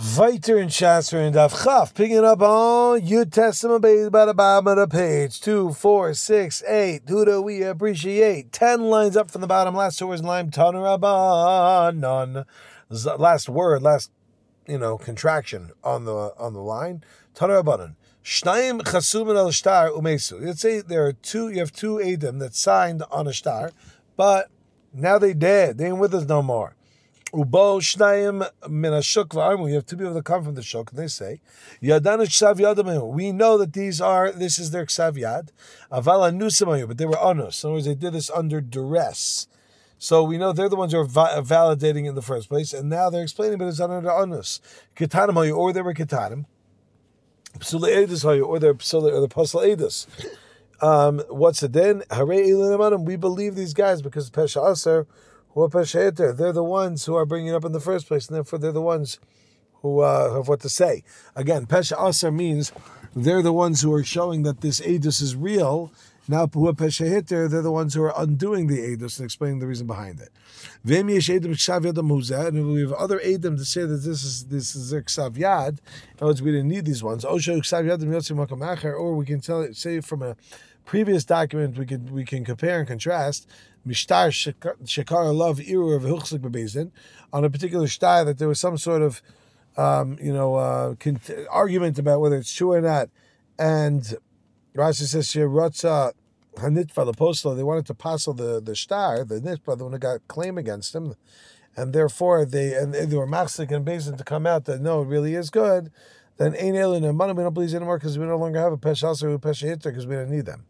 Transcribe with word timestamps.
Viter 0.00 0.58
and 0.58 0.72
Shasser 0.72 1.18
and 1.18 1.34
Daf 1.34 1.62
Chaf, 1.62 1.92
picking 1.92 2.24
up 2.24 2.40
on 2.40 3.02
Yud 3.02 3.30
Testament 3.30 3.82
by 4.10 4.24
the 4.24 4.32
bottom 4.32 4.66
of 4.68 4.78
the 4.78 4.88
page. 4.88 5.42
Two, 5.42 5.74
four, 5.74 6.14
six, 6.14 6.62
eight. 6.66 7.02
Who 7.06 7.26
do 7.26 7.42
we 7.42 7.62
appreciate? 7.62 8.50
Ten 8.50 8.84
lines 8.84 9.14
up 9.14 9.30
from 9.30 9.42
the 9.42 9.46
bottom. 9.46 9.74
Last 9.74 9.98
two 9.98 10.06
words 10.06 10.22
in 10.22 10.26
line. 10.26 10.50
Tanurabanan. 10.50 12.46
Last 12.88 13.50
word, 13.50 13.82
last 13.82 14.10
you 14.66 14.78
know 14.78 14.96
contraction 14.96 15.72
on 15.84 16.06
the 16.06 16.32
on 16.38 16.54
the 16.54 16.62
line. 16.62 17.04
Tanurabanan. 17.34 17.96
Shnayim 18.24 18.80
chasumin 18.80 19.36
al 19.36 19.50
shtar 19.50 19.90
umesu. 19.90 20.42
Let's 20.42 20.62
say 20.62 20.80
there 20.80 21.04
are 21.04 21.12
two. 21.12 21.50
You 21.50 21.58
have 21.58 21.72
two 21.72 22.00
Adam 22.00 22.38
that 22.38 22.54
signed 22.54 23.02
on 23.10 23.28
a 23.28 23.34
star, 23.34 23.72
but 24.16 24.48
now 24.94 25.18
they 25.18 25.34
dead. 25.34 25.76
They 25.76 25.88
ain't 25.88 25.98
with 25.98 26.14
us 26.14 26.24
no 26.24 26.40
more. 26.40 26.74
Ubo 27.32 27.80
shnayim 27.80 28.48
min 28.68 28.92
v'armu. 28.92 29.68
You 29.68 29.74
have 29.76 29.86
two 29.86 29.96
people 29.96 30.14
that 30.14 30.24
come 30.24 30.42
from 30.42 30.54
the 30.56 30.62
shuk, 30.62 30.90
and 30.90 30.98
they 30.98 31.06
say. 31.06 31.40
We 31.80 31.88
know 33.32 33.58
that 33.58 33.72
these 33.72 34.00
are 34.00 34.32
this 34.32 34.58
is 34.58 34.72
their 34.72 34.86
ksav 34.86 35.14
yad. 35.16 35.50
Aval 35.92 36.28
anusamayu, 36.32 36.88
but 36.88 36.98
they 36.98 37.06
were 37.06 37.18
anus. 37.22 37.62
In 37.62 37.68
other 37.68 37.74
words, 37.74 37.86
they 37.86 37.94
did 37.94 38.14
this 38.14 38.30
under 38.30 38.60
duress. 38.60 39.46
So 39.98 40.24
we 40.24 40.38
know 40.38 40.52
they're 40.52 40.68
the 40.68 40.76
ones 40.76 40.92
who 40.92 40.98
are 40.98 41.04
va- 41.04 41.42
validating 41.44 42.06
in 42.08 42.14
the 42.14 42.22
first 42.22 42.48
place, 42.48 42.72
and 42.72 42.88
now 42.88 43.10
they're 43.10 43.22
explaining, 43.22 43.58
but 43.58 43.68
it's 43.68 43.80
under 43.80 44.10
anus. 44.10 44.60
Ketanim 44.96 45.54
or 45.54 45.72
they 45.72 45.82
were 45.82 45.94
ketanim. 45.94 46.46
Psula 47.58 47.88
edus 47.88 48.24
or 48.24 48.58
they're 48.58 48.74
psula 48.74 49.12
or 49.12 49.20
the 49.20 49.28
pasal 49.28 49.62
edus. 49.64 50.06
Um, 50.82 51.20
what's 51.28 51.62
it 51.62 51.74
then? 51.74 52.02
We 53.04 53.16
believe 53.16 53.54
these 53.54 53.74
guys 53.74 54.00
because 54.00 54.30
pesha 54.30 54.72
aser 54.72 55.06
they're 55.54 56.52
the 56.52 56.64
ones 56.64 57.06
who 57.06 57.16
are 57.16 57.26
bringing 57.26 57.48
it 57.48 57.54
up 57.54 57.64
in 57.64 57.72
the 57.72 57.80
first 57.80 58.06
place, 58.06 58.28
and 58.28 58.36
therefore 58.36 58.58
they're 58.58 58.72
the 58.72 58.80
ones 58.80 59.18
who 59.82 60.00
uh, 60.00 60.34
have 60.34 60.48
what 60.48 60.60
to 60.60 60.68
say. 60.68 61.02
Again, 61.34 61.66
Pesha 61.66 62.34
means 62.34 62.72
they're 63.14 63.42
the 63.42 63.52
ones 63.52 63.82
who 63.82 63.92
are 63.92 64.04
showing 64.04 64.42
that 64.44 64.60
this 64.60 64.80
Adus 64.80 65.20
is 65.20 65.34
real. 65.34 65.92
Now, 66.28 66.46
Pesha 66.46 67.08
Hitter, 67.08 67.48
they're 67.48 67.62
the 67.62 67.72
ones 67.72 67.94
who 67.94 68.02
are 68.02 68.12
undoing 68.16 68.68
the 68.68 68.78
Adus 68.78 69.18
and 69.18 69.24
explaining 69.24 69.58
the 69.58 69.66
reason 69.66 69.88
behind 69.88 70.20
it. 70.20 70.28
And 70.84 72.72
we 72.72 72.80
have 72.82 72.92
other 72.92 73.20
Adam 73.20 73.56
to 73.56 73.64
say 73.64 73.80
that 73.80 73.96
this 73.96 74.22
is 74.22 74.44
this 74.44 74.76
is 74.76 74.90
their 74.90 75.02
Ksav 75.02 75.36
in 75.36 75.44
other 76.18 76.26
words, 76.26 76.42
we 76.42 76.52
didn't 76.52 76.68
need 76.68 76.84
these 76.84 77.02
ones. 77.02 77.24
Or 77.24 77.34
we 79.16 79.26
can 79.26 79.40
tell 79.40 79.62
it, 79.62 79.76
say 79.76 80.00
from 80.00 80.22
a 80.22 80.36
previous 80.84 81.24
document, 81.24 81.76
we 81.76 81.86
can 81.86 82.12
we 82.12 82.24
can 82.24 82.44
compare 82.44 82.78
and 82.78 82.86
contrast 82.86 83.48
mishtar 83.86 84.30
shekar 84.30 85.34
love 85.34 85.58
iru 85.58 85.96
of 85.96 86.02
hilchsik 86.02 86.38
bebezin 86.38 86.90
on 87.32 87.44
a 87.44 87.50
particular 87.50 87.86
shtar 87.86 88.24
that 88.24 88.38
there 88.38 88.48
was 88.48 88.60
some 88.60 88.76
sort 88.76 89.02
of 89.02 89.22
um, 89.76 90.18
you 90.20 90.32
know 90.32 90.56
uh, 90.56 90.94
argument 91.50 91.98
about 91.98 92.20
whether 92.20 92.36
it's 92.36 92.52
true 92.52 92.72
or 92.72 92.80
not, 92.80 93.08
and 93.58 94.16
Rashi 94.74 95.04
says 95.04 95.28
shirotza 95.28 96.12
hanitva 96.56 97.06
the 97.06 97.12
postal 97.12 97.54
they 97.54 97.62
wanted 97.62 97.86
to 97.86 97.94
passel 97.94 98.34
the 98.34 98.60
the 98.60 98.74
shtar 98.74 99.24
the 99.24 99.40
nitva 99.40 99.78
the 99.78 99.84
one 99.84 99.92
who 99.92 99.98
got 99.98 100.26
claim 100.28 100.58
against 100.58 100.94
him. 100.94 101.14
And 101.76 101.92
therefore, 101.92 102.44
they 102.44 102.74
and 102.74 102.92
they 102.92 103.16
were 103.16 103.28
machzik 103.28 103.70
and 103.70 103.86
bezin 103.86 104.18
to 104.18 104.24
come 104.24 104.44
out 104.44 104.64
that 104.64 104.80
no, 104.80 105.02
it 105.02 105.06
really 105.06 105.36
is 105.36 105.50
good 105.50 105.92
then 106.40 106.56
ain't 106.56 106.74
alien 106.74 107.04
and 107.04 107.18
money 107.18 107.34
we 107.34 107.42
don't 107.42 107.52
believe 107.52 107.74
anymore 107.74 107.98
because 107.98 108.18
we 108.18 108.24
no 108.24 108.38
longer 108.38 108.58
have 108.58 108.72
a 108.72 108.78
pesha 108.78 109.22
or 109.22 109.34
a 109.34 109.38
pesha 109.38 109.68
hitter 109.68 109.90
because 109.90 110.06
we 110.06 110.14
don't 110.14 110.30
need 110.30 110.46
them. 110.46 110.64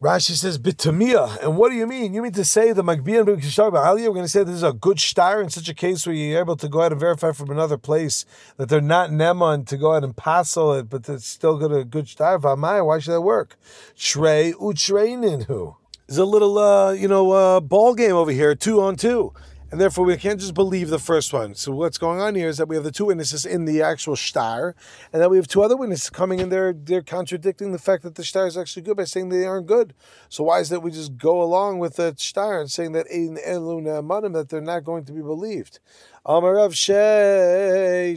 Rashi 0.00 0.36
says 0.36 0.58
bitamia, 0.60 1.42
and 1.42 1.56
what 1.56 1.70
do 1.70 1.74
you 1.74 1.88
mean? 1.88 2.14
You 2.14 2.22
mean 2.22 2.30
to 2.32 2.44
say 2.44 2.72
the 2.72 2.84
magbin 2.84 3.24
b'shtar 3.24 3.72
b'aliyah? 3.72 4.06
We're 4.06 4.14
going 4.14 4.22
to 4.22 4.28
say 4.28 4.44
this 4.44 4.54
is 4.54 4.62
a 4.62 4.72
good 4.72 5.00
star 5.00 5.42
in 5.42 5.50
such 5.50 5.68
a 5.68 5.74
case 5.74 6.06
where 6.06 6.14
you're 6.14 6.38
able 6.38 6.56
to 6.56 6.68
go 6.68 6.82
out 6.82 6.92
and 6.92 7.00
verify 7.00 7.32
from 7.32 7.50
another 7.50 7.76
place 7.76 8.24
that 8.58 8.68
they're 8.68 8.80
not 8.80 9.10
neman 9.10 9.66
to 9.66 9.76
go 9.76 9.92
out 9.92 10.04
and 10.04 10.16
passel 10.16 10.72
it, 10.74 10.88
but 10.88 11.08
it's 11.08 11.26
still 11.26 11.58
got 11.58 11.72
a 11.72 11.82
good 11.84 12.06
star. 12.06 12.38
V'amaya, 12.38 12.86
why 12.86 13.00
should 13.00 13.14
that 13.14 13.22
work? 13.22 13.58
Shrei 13.96 14.52
utreinin 14.52 15.46
who? 15.46 15.74
There's 16.06 16.18
a 16.18 16.24
little, 16.24 16.58
uh, 16.58 16.92
you 16.92 17.08
know, 17.08 17.32
uh, 17.32 17.58
ball 17.58 17.96
game 17.96 18.14
over 18.14 18.30
here, 18.30 18.54
two 18.54 18.80
on 18.80 18.94
two 18.94 19.32
and 19.70 19.80
therefore 19.80 20.04
we 20.04 20.16
can't 20.16 20.40
just 20.40 20.54
believe 20.54 20.88
the 20.88 20.98
first 20.98 21.32
one. 21.32 21.54
So 21.54 21.72
what's 21.72 21.98
going 21.98 22.20
on 22.20 22.34
here 22.34 22.48
is 22.48 22.58
that 22.58 22.68
we 22.68 22.74
have 22.74 22.84
the 22.84 22.90
two 22.90 23.06
witnesses 23.06 23.46
in 23.46 23.64
the 23.66 23.82
actual 23.82 24.16
star, 24.16 24.74
and 25.12 25.22
then 25.22 25.30
we 25.30 25.36
have 25.36 25.46
two 25.46 25.62
other 25.62 25.76
witnesses 25.76 26.10
coming 26.10 26.40
in 26.40 26.48
there. 26.48 26.72
They're 26.72 27.02
contradicting 27.02 27.70
the 27.72 27.78
fact 27.78 28.02
that 28.02 28.16
the 28.16 28.24
star 28.24 28.46
is 28.46 28.56
actually 28.56 28.82
good 28.82 28.96
by 28.96 29.04
saying 29.04 29.28
they 29.28 29.46
aren't 29.46 29.66
good. 29.66 29.94
So 30.28 30.44
why 30.44 30.60
is 30.60 30.70
that 30.70 30.80
we 30.80 30.90
just 30.90 31.16
go 31.16 31.40
along 31.42 31.78
with 31.78 31.96
the 31.96 32.14
star 32.18 32.60
and 32.60 32.70
saying 32.70 32.92
that 32.92 33.06
in 33.06 33.36
eluna 33.36 34.32
that 34.32 34.48
they're 34.48 34.60
not 34.60 34.84
going 34.84 35.04
to 35.04 35.12
be 35.12 35.22
believed? 35.22 35.78
Amarav 36.26 36.72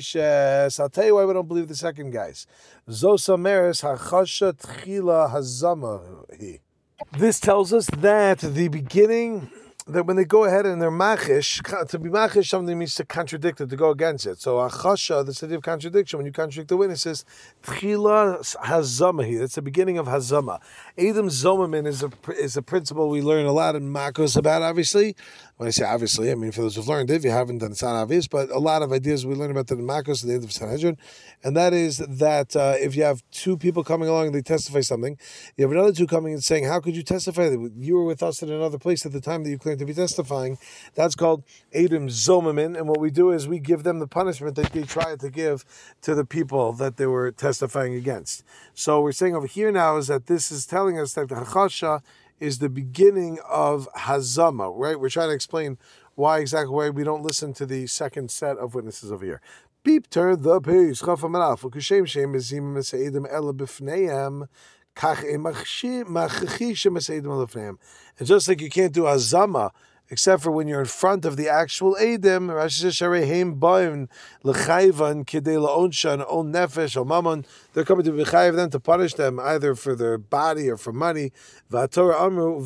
Sheishes. 0.04 0.80
I'll 0.80 0.90
tell 0.90 1.06
you 1.06 1.16
why 1.16 1.26
we 1.26 1.34
don't 1.34 1.48
believe 1.48 1.68
the 1.68 1.76
second 1.76 2.12
guys. 2.12 2.48
Zosameres 2.90 3.84
hachasha 3.84 4.54
tchila 4.54 5.32
hazama. 5.32 6.60
This 7.18 7.40
tells 7.40 7.74
us 7.74 7.88
that 7.88 8.40
the 8.40 8.68
beginning 8.70 9.52
that 9.88 10.06
when 10.06 10.16
they 10.16 10.24
go 10.24 10.46
ahead 10.46 10.66
and 10.66 10.82
they're 10.82 10.90
machish, 10.90 11.62
to 11.90 12.00
be 12.00 12.10
machish 12.10 12.50
something 12.50 12.78
means 12.78 12.96
to 12.96 13.06
contradict 13.06 13.60
it, 13.60 13.70
to 13.70 13.76
go 13.76 13.90
against 13.90 14.26
it. 14.26 14.40
So 14.40 14.56
achasha, 14.58 15.26
the 15.26 15.34
city 15.34 15.56
of 15.56 15.62
contradiction, 15.62 16.18
when 16.18 16.26
you 16.26 16.32
contradict 16.32 16.70
the 16.70 16.78
witnesses, 16.78 17.26
tchila 17.64 18.56
hazamahi. 18.56 19.40
That's 19.40 19.56
the 19.56 19.62
beginning 19.62 19.98
of 19.98 20.08
hazama. 20.08 20.62
Adam 20.98 21.28
zomamin 21.28 21.86
is 21.86 22.02
a 22.02 22.12
is 22.40 22.56
a 22.56 22.62
principle 22.62 23.10
we 23.10 23.22
learn 23.22 23.46
a 23.46 23.52
lot 23.52 23.76
in 23.76 23.92
makos 23.92 24.38
about. 24.38 24.62
Obviously, 24.62 25.16
when 25.58 25.68
I 25.68 25.72
say 25.72 25.84
obviously, 25.84 26.32
I 26.32 26.36
mean 26.36 26.52
for 26.54 26.62
those 26.62 26.76
who've 26.76 26.88
learned 26.88 27.10
it. 27.10 27.16
If 27.16 27.26
you 27.26 27.32
haven't, 27.32 27.60
then 27.60 27.72
it's 27.72 27.84
not 27.84 27.96
obvious. 27.96 28.28
But 28.28 28.50
a 28.52 28.60
lot 28.60 28.84
of 28.84 28.94
ideas 28.94 29.26
we 29.26 29.36
learn 29.36 29.52
about 29.52 29.68
the 29.68 29.76
makos 29.76 30.24
at 30.24 30.30
the 30.30 30.36
end 30.36 30.46
of 30.46 30.54
Sanhedrin, 30.54 30.98
and 31.44 31.58
that 31.58 31.74
is 31.74 31.98
that 31.98 32.56
uh, 32.56 32.76
if 32.80 32.96
you 32.96 33.04
have 33.04 33.22
two 33.32 33.58
people 33.58 33.84
coming 33.84 34.08
along 34.08 34.28
and 34.28 34.36
they 34.36 34.42
testify 34.42 34.80
something, 34.82 35.18
you 35.58 35.66
have 35.66 35.72
another 35.74 35.92
two 35.92 36.08
coming 36.08 36.32
and 36.32 36.44
saying, 36.44 36.64
"How 36.64 36.80
could 36.80 36.96
you 36.96 37.04
testify 37.04 37.50
that 37.50 37.72
you 37.78 37.96
were 37.96 38.06
with 38.06 38.24
us 38.24 38.42
in 38.42 38.50
another 38.50 38.78
place 38.78 39.06
at 39.06 39.12
the 39.12 39.22
time 39.22 39.44
that 39.44 39.50
you 39.50 39.58
claimed 39.58 39.73
to 39.80 39.86
be 39.86 39.94
testifying?" 39.94 40.58
That's 40.96 41.16
called 41.16 41.44
Adam 41.74 42.08
Zomamin, 42.08 42.78
and 42.78 42.88
what 42.88 43.00
we 43.00 43.12
do 43.12 43.32
is 43.32 43.48
we 43.48 43.60
give 43.60 43.84
them 43.84 44.00
the 44.00 44.08
punishment 44.08 44.56
that 44.56 44.72
they 44.72 44.84
tried 44.84 45.20
to 45.22 45.30
give 45.30 45.66
to 46.02 46.16
the 46.16 46.26
people 46.26 46.74
that 46.74 46.98
they 46.98 47.06
were 47.06 47.32
testifying 47.32 47.94
against. 47.94 48.44
So 48.74 49.02
we're 49.02 49.12
saying 49.12 49.36
over 49.36 49.48
here 49.48 49.72
now 49.72 49.98
is 49.98 50.08
that 50.08 50.28
this 50.28 50.52
is 50.52 50.66
telling 50.66 51.00
us 51.00 51.14
that 51.14 51.30
the 51.30 51.36
Hachasha 51.36 52.02
is 52.40 52.60
the 52.60 52.70
beginning 52.70 53.40
of 53.50 53.88
Hazama, 53.96 54.72
right? 54.76 55.00
We're 55.00 55.10
trying 55.10 55.30
to 55.30 55.36
explain 55.36 55.78
why 56.16 56.40
exactly 56.40 56.76
why 56.76 56.90
we 56.90 57.04
don't 57.04 57.24
listen 57.24 57.54
to 57.54 57.66
the 57.66 57.88
second 57.88 58.32
set 58.32 58.58
of 58.58 58.76
witnesses 58.76 59.12
over 59.12 59.26
here. 59.26 59.42
Beep 59.84 60.10
turn 60.10 60.42
the 60.42 60.62
page. 60.62 61.02
B'fneihem. 64.96 67.56
Eh, 67.56 67.72
and 68.20 68.28
just 68.28 68.48
like 68.48 68.62
you 68.62 68.70
can't 68.70 68.94
do 68.94 69.02
Hazama 69.04 69.72
except 70.10 70.44
for 70.44 70.52
when 70.52 70.68
you're 70.68 70.82
in 70.82 70.86
front 70.86 71.24
of 71.26 71.38
the 71.38 71.50
actual 71.50 71.94
Mammon, 71.94 72.48
they're 77.74 77.84
coming 77.84 78.06
to 78.06 78.12
be 78.12 78.24
chayiv 78.24 78.56
them 78.56 78.70
to 78.70 78.80
punish 78.80 79.16
them 79.16 79.40
either 79.40 79.74
for 79.76 79.96
their 79.96 80.20
body 80.20 80.70
or 80.70 80.78
for 80.78 80.94
money. 80.94 81.32
Amru, 81.72 82.62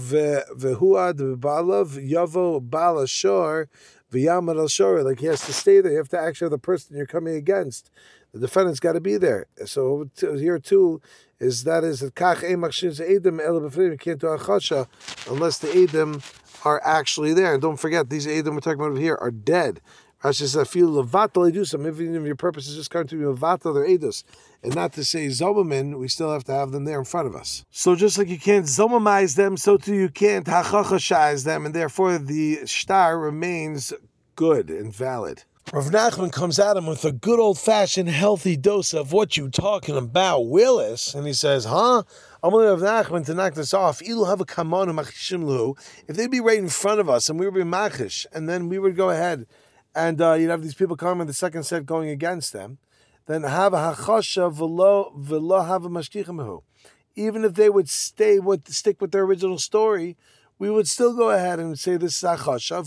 Yavo, 2.12 2.70
Bala 2.70 3.08
Shor, 3.08 3.70
V'yamad 4.12 4.60
al 4.60 4.68
Shor, 4.68 5.02
like 5.04 5.20
he 5.20 5.28
has 5.28 5.46
to 5.46 5.54
stay 5.54 5.80
there. 5.82 5.92
You 5.94 6.00
have 6.00 6.10
to 6.10 6.20
actually 6.20 6.46
have 6.46 6.52
the 6.52 6.58
person 6.58 6.98
you're 6.98 7.06
coming 7.06 7.36
against. 7.36 7.92
The 8.40 8.48
defendant's 8.48 8.80
got 8.80 8.94
to 8.94 9.02
be 9.02 9.18
there. 9.18 9.48
So 9.66 10.10
here 10.20 10.60
too 10.60 11.02
is 11.40 11.64
that 11.66 11.84
is 11.84 12.00
that 12.00 12.16
kach 12.16 12.38
edim 12.38 14.00
can't 14.00 14.20
do 14.20 14.28
achasha 14.28 14.88
unless 15.30 15.58
the 15.58 15.68
edim 15.68 16.24
are 16.66 16.82
actually 16.84 17.34
there. 17.34 17.54
And 17.54 17.62
don't 17.62 17.78
forget, 17.78 18.10
these 18.10 18.28
Edom 18.28 18.56
we're 18.56 18.62
talking 18.62 18.82
about 18.82 18.98
here 18.98 19.18
are 19.20 19.32
dead. 19.32 19.82
Rashi 20.24 20.48
says, 20.48 20.68
feel 20.68 20.90
levatal 20.90 21.52
edusam. 21.52 21.88
Even 21.88 22.16
if 22.16 22.26
your 22.26 22.36
purpose 22.36 22.68
is 22.68 22.76
just 22.76 22.90
coming 22.90 23.08
to 23.08 23.16
be 23.16 23.24
levatal 23.24 23.74
their 23.74 23.88
edus, 23.88 24.24
and 24.64 24.74
not 24.74 24.94
to 24.94 25.04
say 25.04 25.28
zomamin, 25.28 26.00
we 26.00 26.08
still 26.08 26.34
have 26.34 26.44
to 26.46 26.52
have 26.52 26.72
them 26.72 26.86
there 26.86 26.98
in 26.98 27.06
front 27.06 27.28
of 27.28 27.36
us. 27.36 27.64
So 27.70 27.96
just 27.96 28.18
like 28.18 28.28
you 28.28 28.40
can't 28.40 28.66
zomamize 28.66 29.36
them, 29.36 29.58
so 29.58 29.78
too 29.78 29.94
you 29.94 30.10
can't 30.10 30.48
hachachashize 30.48 31.46
them, 31.46 31.66
and 31.66 31.76
therefore 31.76 32.18
the 32.18 32.66
star 32.66 33.20
remains 33.20 33.94
good 34.36 34.70
and 34.72 34.94
valid. 34.94 35.44
Rav 35.74 35.88
Nachman 35.88 36.32
comes 36.32 36.60
at 36.60 36.78
him 36.78 36.86
with 36.86 37.04
a 37.04 37.12
good 37.12 37.42
old 37.42 37.60
fashioned 37.60 38.08
healthy 38.08 38.56
dose 38.56 38.94
of 38.94 39.12
what 39.12 39.36
you 39.36 39.50
talking 39.50 39.98
about, 39.98 40.48
Willis, 40.48 41.14
and 41.14 41.28
he 41.28 41.34
says, 41.34 41.66
"Huh? 41.66 42.04
I'm 42.42 42.54
only 42.54 42.68
Rav 42.68 42.80
Nachman 42.80 43.26
to 43.26 43.34
knock 43.34 43.54
this 43.54 43.74
off. 43.74 44.02
If 44.02 44.08
they'd 46.16 46.32
be 46.32 46.40
right 46.40 46.58
in 46.58 46.70
front 46.70 47.02
of 47.02 47.10
us 47.10 47.30
and 47.30 47.38
we 47.38 47.46
would 47.46 47.54
be 47.54 47.66
machish, 47.66 48.26
and 48.32 48.48
then 48.48 48.70
we 48.70 48.80
would 48.80 48.96
go 48.96 49.10
ahead, 49.10 49.46
and 49.94 50.22
uh, 50.22 50.36
you'd 50.36 50.52
have 50.52 50.64
these 50.64 50.74
people 50.74 50.96
coming 50.96 51.22
in 51.22 51.28
the 51.28 51.34
second 51.34 51.64
set 51.64 51.86
going 51.86 52.08
against 52.08 52.54
them, 52.54 52.78
then 53.26 53.44
have 53.44 53.74
a 53.74 53.94
hachasha 53.94 54.50
velo 54.50 55.12
velo 55.18 55.64
have 55.64 55.84
a 55.84 55.90
mashkichamehu. 55.90 56.62
Even 57.18 57.44
if 57.44 57.56
they 57.56 57.70
would 57.70 57.90
stay 57.90 58.40
with 58.40 58.70
stick 58.70 59.02
with 59.02 59.12
their 59.12 59.24
original 59.24 59.60
story, 59.60 60.16
we 60.60 60.70
would 60.72 60.88
still 60.88 61.14
go 61.14 61.30
ahead 61.30 61.60
and 61.60 61.78
say 61.78 61.98
this 61.98 62.18
is 62.18 62.24
achasha, 62.24 62.80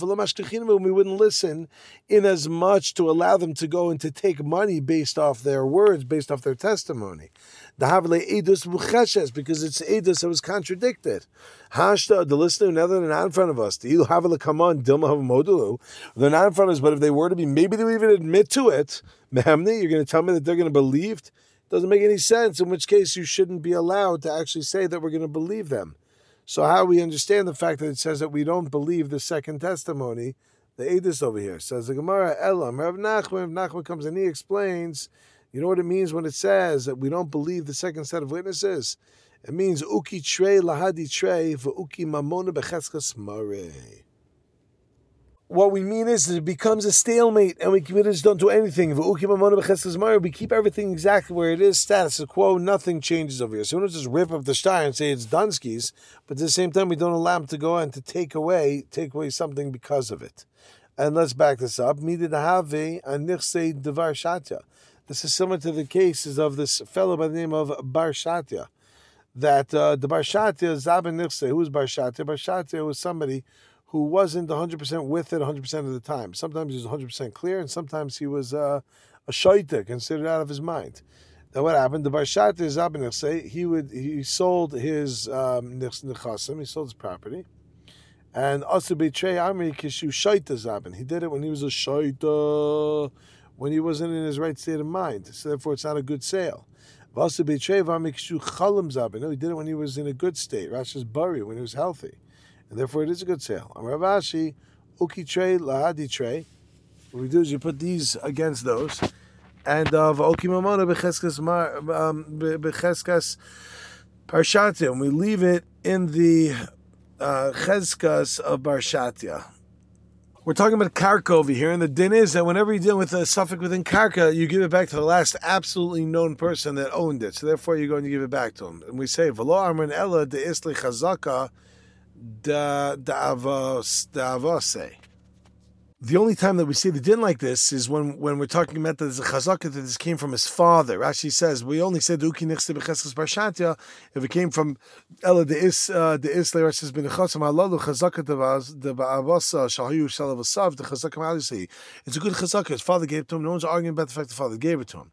and 0.52 0.84
we 0.84 0.90
wouldn't 0.90 1.16
listen 1.16 1.68
in 2.08 2.24
as 2.24 2.48
much 2.48 2.94
to 2.94 3.08
allow 3.08 3.36
them 3.36 3.54
to 3.54 3.68
go 3.68 3.90
and 3.90 4.00
to 4.00 4.10
take 4.10 4.42
money 4.44 4.80
based 4.80 5.18
off 5.18 5.42
their 5.42 5.64
words, 5.64 6.02
based 6.02 6.32
off 6.32 6.42
their 6.42 6.56
testimony. 6.56 7.30
Because 7.78 8.02
it's 8.02 9.80
edus 9.80 10.20
that 10.20 10.28
was 10.28 10.40
contradicted. 10.40 11.26
Hashta, 11.72 12.26
the 12.26 12.36
listener, 12.36 12.72
now 12.72 12.88
they're 12.88 13.00
not 13.02 13.26
in 13.26 13.30
front 13.30 13.50
of 13.50 13.60
us. 13.60 13.76
They're 13.76 13.96
not 13.96 14.24
in 14.24 14.32
front 16.52 16.70
of 16.70 16.74
us, 16.74 16.80
but 16.80 16.92
if 16.92 17.00
they 17.00 17.10
were 17.10 17.28
to 17.28 17.36
be, 17.36 17.46
maybe 17.46 17.76
they 17.76 17.84
would 17.84 17.94
even 17.94 18.10
admit 18.10 18.50
to 18.50 18.68
it. 18.68 19.00
Mehemni, 19.32 19.80
you're 19.80 19.90
going 19.90 20.04
to 20.04 20.10
tell 20.10 20.22
me 20.22 20.32
that 20.32 20.44
they're 20.44 20.56
going 20.56 20.66
to 20.66 20.72
believe? 20.72 21.22
Doesn't 21.70 21.88
make 21.88 22.02
any 22.02 22.18
sense. 22.18 22.58
In 22.58 22.68
which 22.68 22.88
case, 22.88 23.14
you 23.14 23.22
shouldn't 23.24 23.62
be 23.62 23.70
allowed 23.72 24.22
to 24.22 24.32
actually 24.32 24.62
say 24.62 24.88
that 24.88 25.00
we're 25.00 25.10
going 25.10 25.22
to 25.22 25.28
believe 25.28 25.68
them. 25.68 25.94
So 26.50 26.64
how 26.64 26.84
we 26.84 27.00
understand 27.00 27.46
the 27.46 27.54
fact 27.54 27.78
that 27.78 27.90
it 27.90 27.98
says 27.98 28.18
that 28.18 28.30
we 28.30 28.42
don't 28.42 28.72
believe 28.72 29.08
the 29.08 29.20
second 29.20 29.60
testimony, 29.60 30.34
the 30.76 30.84
Edis 30.84 31.22
over 31.22 31.38
here 31.38 31.60
says 31.60 31.86
the 31.86 31.94
Gemara 31.94 32.34
Elam 32.40 32.80
Rav 32.80 32.96
Nachman. 32.96 33.54
Rav 33.56 33.70
Nachman 33.70 33.84
comes 33.84 34.04
and 34.04 34.18
he 34.18 34.24
explains. 34.24 35.08
You 35.52 35.60
know 35.60 35.68
what 35.68 35.78
it 35.78 35.84
means 35.84 36.12
when 36.12 36.26
it 36.26 36.34
says 36.34 36.86
that 36.86 36.98
we 36.98 37.08
don't 37.08 37.30
believe 37.30 37.66
the 37.66 37.72
second 37.72 38.06
set 38.06 38.24
of 38.24 38.32
witnesses? 38.32 38.96
It 39.44 39.54
means 39.54 39.80
uki 39.80 40.24
trey 40.24 40.58
lahadi 40.58 41.08
trey 41.08 41.54
uki 41.54 42.04
mamona 42.04 42.48
becheskas 42.48 43.16
mare 43.16 43.70
what 45.50 45.72
we 45.72 45.82
mean 45.82 46.06
is 46.06 46.30
it 46.30 46.44
becomes 46.44 46.84
a 46.84 46.92
stalemate 46.92 47.58
and 47.60 47.72
we 47.72 47.80
just 47.80 48.22
don't 48.22 48.38
do 48.38 48.50
anything. 48.50 48.94
We 48.94 50.30
keep 50.30 50.52
everything 50.52 50.92
exactly 50.92 51.34
where 51.34 51.50
it 51.50 51.60
is, 51.60 51.80
status 51.80 52.24
quo, 52.28 52.56
nothing 52.56 53.00
changes 53.00 53.42
over 53.42 53.56
here. 53.56 53.64
So 53.64 53.76
we 53.76 53.80
don't 53.80 53.90
just 53.90 54.06
rip 54.06 54.30
up 54.30 54.44
the 54.44 54.54
star 54.54 54.84
and 54.84 54.94
say 54.94 55.10
it's 55.10 55.26
Dunsky's, 55.26 55.92
but 56.28 56.36
at 56.36 56.42
the 56.42 56.50
same 56.50 56.70
time 56.70 56.88
we 56.88 56.94
don't 56.94 57.10
allow 57.10 57.38
him 57.38 57.48
to 57.48 57.58
go 57.58 57.78
and 57.78 57.92
to 57.92 58.00
take 58.00 58.36
away, 58.36 58.84
take 58.92 59.12
away 59.12 59.28
something 59.30 59.72
because 59.72 60.12
of 60.12 60.22
it. 60.22 60.44
And 60.96 61.16
let's 61.16 61.32
back 61.32 61.58
this 61.58 61.80
up. 61.80 61.98
This 61.98 62.22
is 65.24 65.34
similar 65.34 65.58
to 65.58 65.72
the 65.72 65.84
cases 65.84 66.38
of 66.38 66.54
this 66.54 66.80
fellow 66.86 67.16
by 67.16 67.26
the 67.26 67.34
name 67.34 67.52
of 67.52 67.74
Bar 67.82 68.12
Shatya. 68.12 68.68
That 69.34 69.74
uh, 69.74 69.96
the 69.96 70.06
Bar 70.06 70.20
Shatya, 70.20 70.76
Zabin 70.76 71.16
Nirse, 71.16 71.48
who 71.48 71.56
was 71.56 71.70
Bar 71.70 71.86
Shatya? 71.86 72.24
Bar 72.24 72.36
Shatya 72.36 72.86
was 72.86 73.00
somebody 73.00 73.42
who 73.90 74.04
wasn't 74.04 74.48
100% 74.48 75.06
with 75.06 75.32
it 75.32 75.40
100% 75.40 75.74
of 75.80 75.92
the 75.92 76.00
time. 76.00 76.32
Sometimes 76.32 76.72
he 76.72 76.80
was 76.80 76.86
100% 76.86 77.34
clear, 77.34 77.58
and 77.58 77.68
sometimes 77.68 78.18
he 78.18 78.26
was 78.26 78.54
uh, 78.54 78.80
a 79.26 79.32
shaita, 79.32 79.84
considered 79.84 80.28
out 80.28 80.40
of 80.40 80.48
his 80.48 80.60
mind. 80.60 81.02
Now, 81.52 81.64
what 81.64 81.74
happened? 81.74 82.04
The 82.04 82.10
Barshat 82.12 82.60
is 82.60 83.16
say 83.16 83.48
he 83.48 83.66
would 83.66 83.90
he 83.90 84.22
sold 84.22 84.72
his 84.74 85.28
um, 85.28 85.80
he 85.80 86.64
sold 86.64 86.86
his 86.86 86.94
property, 86.94 87.44
and 88.32 88.62
also 88.62 88.94
betray 88.94 89.34
Amri 89.34 89.74
kishu 89.74 90.10
shaita 90.10 90.54
zabin. 90.54 90.94
He 90.94 91.02
did 91.02 91.24
it 91.24 91.30
when 91.32 91.42
he 91.42 91.50
was 91.50 91.64
a 91.64 91.66
shaita, 91.66 93.10
when 93.56 93.72
he 93.72 93.80
wasn't 93.80 94.12
in 94.12 94.24
his 94.24 94.38
right 94.38 94.56
state 94.56 94.78
of 94.78 94.86
mind. 94.86 95.26
So 95.34 95.48
therefore, 95.48 95.72
it's 95.72 95.84
not 95.84 95.96
a 95.96 96.02
good 96.02 96.22
sale. 96.22 96.68
Also 97.16 97.42
betray 97.42 97.80
Amri 97.80 98.14
kishu 98.14 98.40
chalim 98.40 98.92
zabin. 98.92 99.22
No, 99.22 99.30
he 99.30 99.36
did 99.36 99.50
it 99.50 99.54
when 99.54 99.66
he 99.66 99.74
was 99.74 99.98
in 99.98 100.06
a 100.06 100.12
good 100.12 100.36
state. 100.36 100.70
Rasha's 100.70 101.02
bari 101.02 101.42
when 101.42 101.56
he 101.56 101.60
was 101.60 101.74
healthy 101.74 102.14
and 102.70 102.78
therefore 102.78 103.02
it 103.02 103.10
is 103.10 103.20
a 103.22 103.26
good 103.26 103.42
sale. 103.42 103.72
What 103.74 103.84
we 107.22 107.28
do 107.28 107.40
is 107.40 107.50
you 107.50 107.58
put 107.58 107.80
these 107.80 108.16
against 108.22 108.64
those, 108.64 109.00
and 109.66 109.92
of 109.92 110.20
uh, 110.20 110.26
oki 110.26 110.46
mamona 110.46 110.86
becheskas 110.92 111.40
um, 111.40 112.24
becheskas 112.38 113.36
parshatia, 114.28 114.92
and 114.92 115.00
we 115.00 115.08
leave 115.08 115.42
it 115.42 115.64
in 115.82 116.12
the 116.12 116.52
uh, 117.18 117.50
cheskas 117.52 118.38
of 118.38 118.60
barshatia. 118.60 119.46
We're 120.44 120.54
talking 120.54 120.74
about 120.74 120.94
karka 120.94 121.30
over 121.30 121.52
here, 121.52 121.72
and 121.72 121.82
the 121.82 121.88
din 121.88 122.12
is 122.12 122.34
that 122.34 122.46
whenever 122.46 122.72
you 122.72 122.78
deal 122.78 122.96
with 122.96 123.12
a 123.12 123.26
suffix 123.26 123.60
within 123.60 123.82
karka, 123.82 124.32
you 124.34 124.46
give 124.46 124.62
it 124.62 124.70
back 124.70 124.88
to 124.90 124.96
the 124.96 125.02
last 125.02 125.34
absolutely 125.42 126.04
known 126.04 126.36
person 126.36 126.76
that 126.76 126.92
owned 126.92 127.24
it. 127.24 127.34
So 127.34 127.46
therefore, 127.46 127.76
you're 127.76 127.88
going 127.88 128.04
to 128.04 128.10
give 128.10 128.22
it 128.22 128.30
back 128.30 128.54
to 128.54 128.66
him. 128.66 128.84
And 128.86 128.96
we 128.98 129.08
say, 129.08 129.30
"V'lo 129.30 129.68
amrin 129.68 129.90
ella 129.92 130.26
de 130.26 130.38
isli 130.38 130.76
chazaka." 130.76 131.50
Da 132.20 132.96
da 132.96 133.34
avose. 133.34 134.90
The 136.02 136.16
only 136.16 136.34
time 136.34 136.56
that 136.56 136.64
we 136.64 136.72
see 136.72 136.88
the 136.88 136.98
din 136.98 137.20
like 137.20 137.40
this 137.40 137.74
is 137.74 137.86
when, 137.86 138.18
when 138.18 138.38
we're 138.38 138.46
talking 138.46 138.78
about 138.78 138.96
the 138.96 139.04
chazaka 139.06 139.70
that 139.70 139.72
this 139.72 139.98
came 139.98 140.16
from 140.16 140.32
his 140.32 140.46
father. 140.46 140.98
Rashi 140.98 141.30
says 141.30 141.62
we 141.62 141.82
only 141.82 142.00
said 142.00 142.20
uki 142.20 142.46
nechse 142.46 142.74
becheskes 142.74 143.12
barshatia 143.12 143.78
if 144.14 144.24
it 144.24 144.30
came 144.30 144.50
from 144.50 144.78
ela 145.22 145.44
de 145.44 145.54
is 145.54 145.90
uh, 145.90 146.16
de 146.16 146.30
is 146.30 146.54
le 146.54 146.72
says 146.72 146.90
ben 146.90 147.04
chasam 147.04 147.42
alalu 147.42 147.78
chazaka 147.78 148.24
de 148.24 148.94
ba'avasa 148.94 149.68
shahayu 149.68 150.06
shalavasav 150.06 150.76
the 150.76 150.84
chazaka 150.84 151.18
malisi. 151.18 151.68
It's 152.06 152.16
a 152.16 152.20
good 152.20 152.32
chazaka. 152.32 152.68
His 152.68 152.80
father 152.80 153.04
gave 153.04 153.20
it 153.20 153.28
to 153.28 153.36
him. 153.36 153.42
No 153.42 153.50
one's 153.50 153.64
arguing 153.64 153.90
about 153.90 154.08
the 154.08 154.14
fact 154.14 154.30
the 154.30 154.34
father 154.34 154.56
gave 154.56 154.80
it 154.80 154.88
to 154.88 155.00
him. 155.00 155.12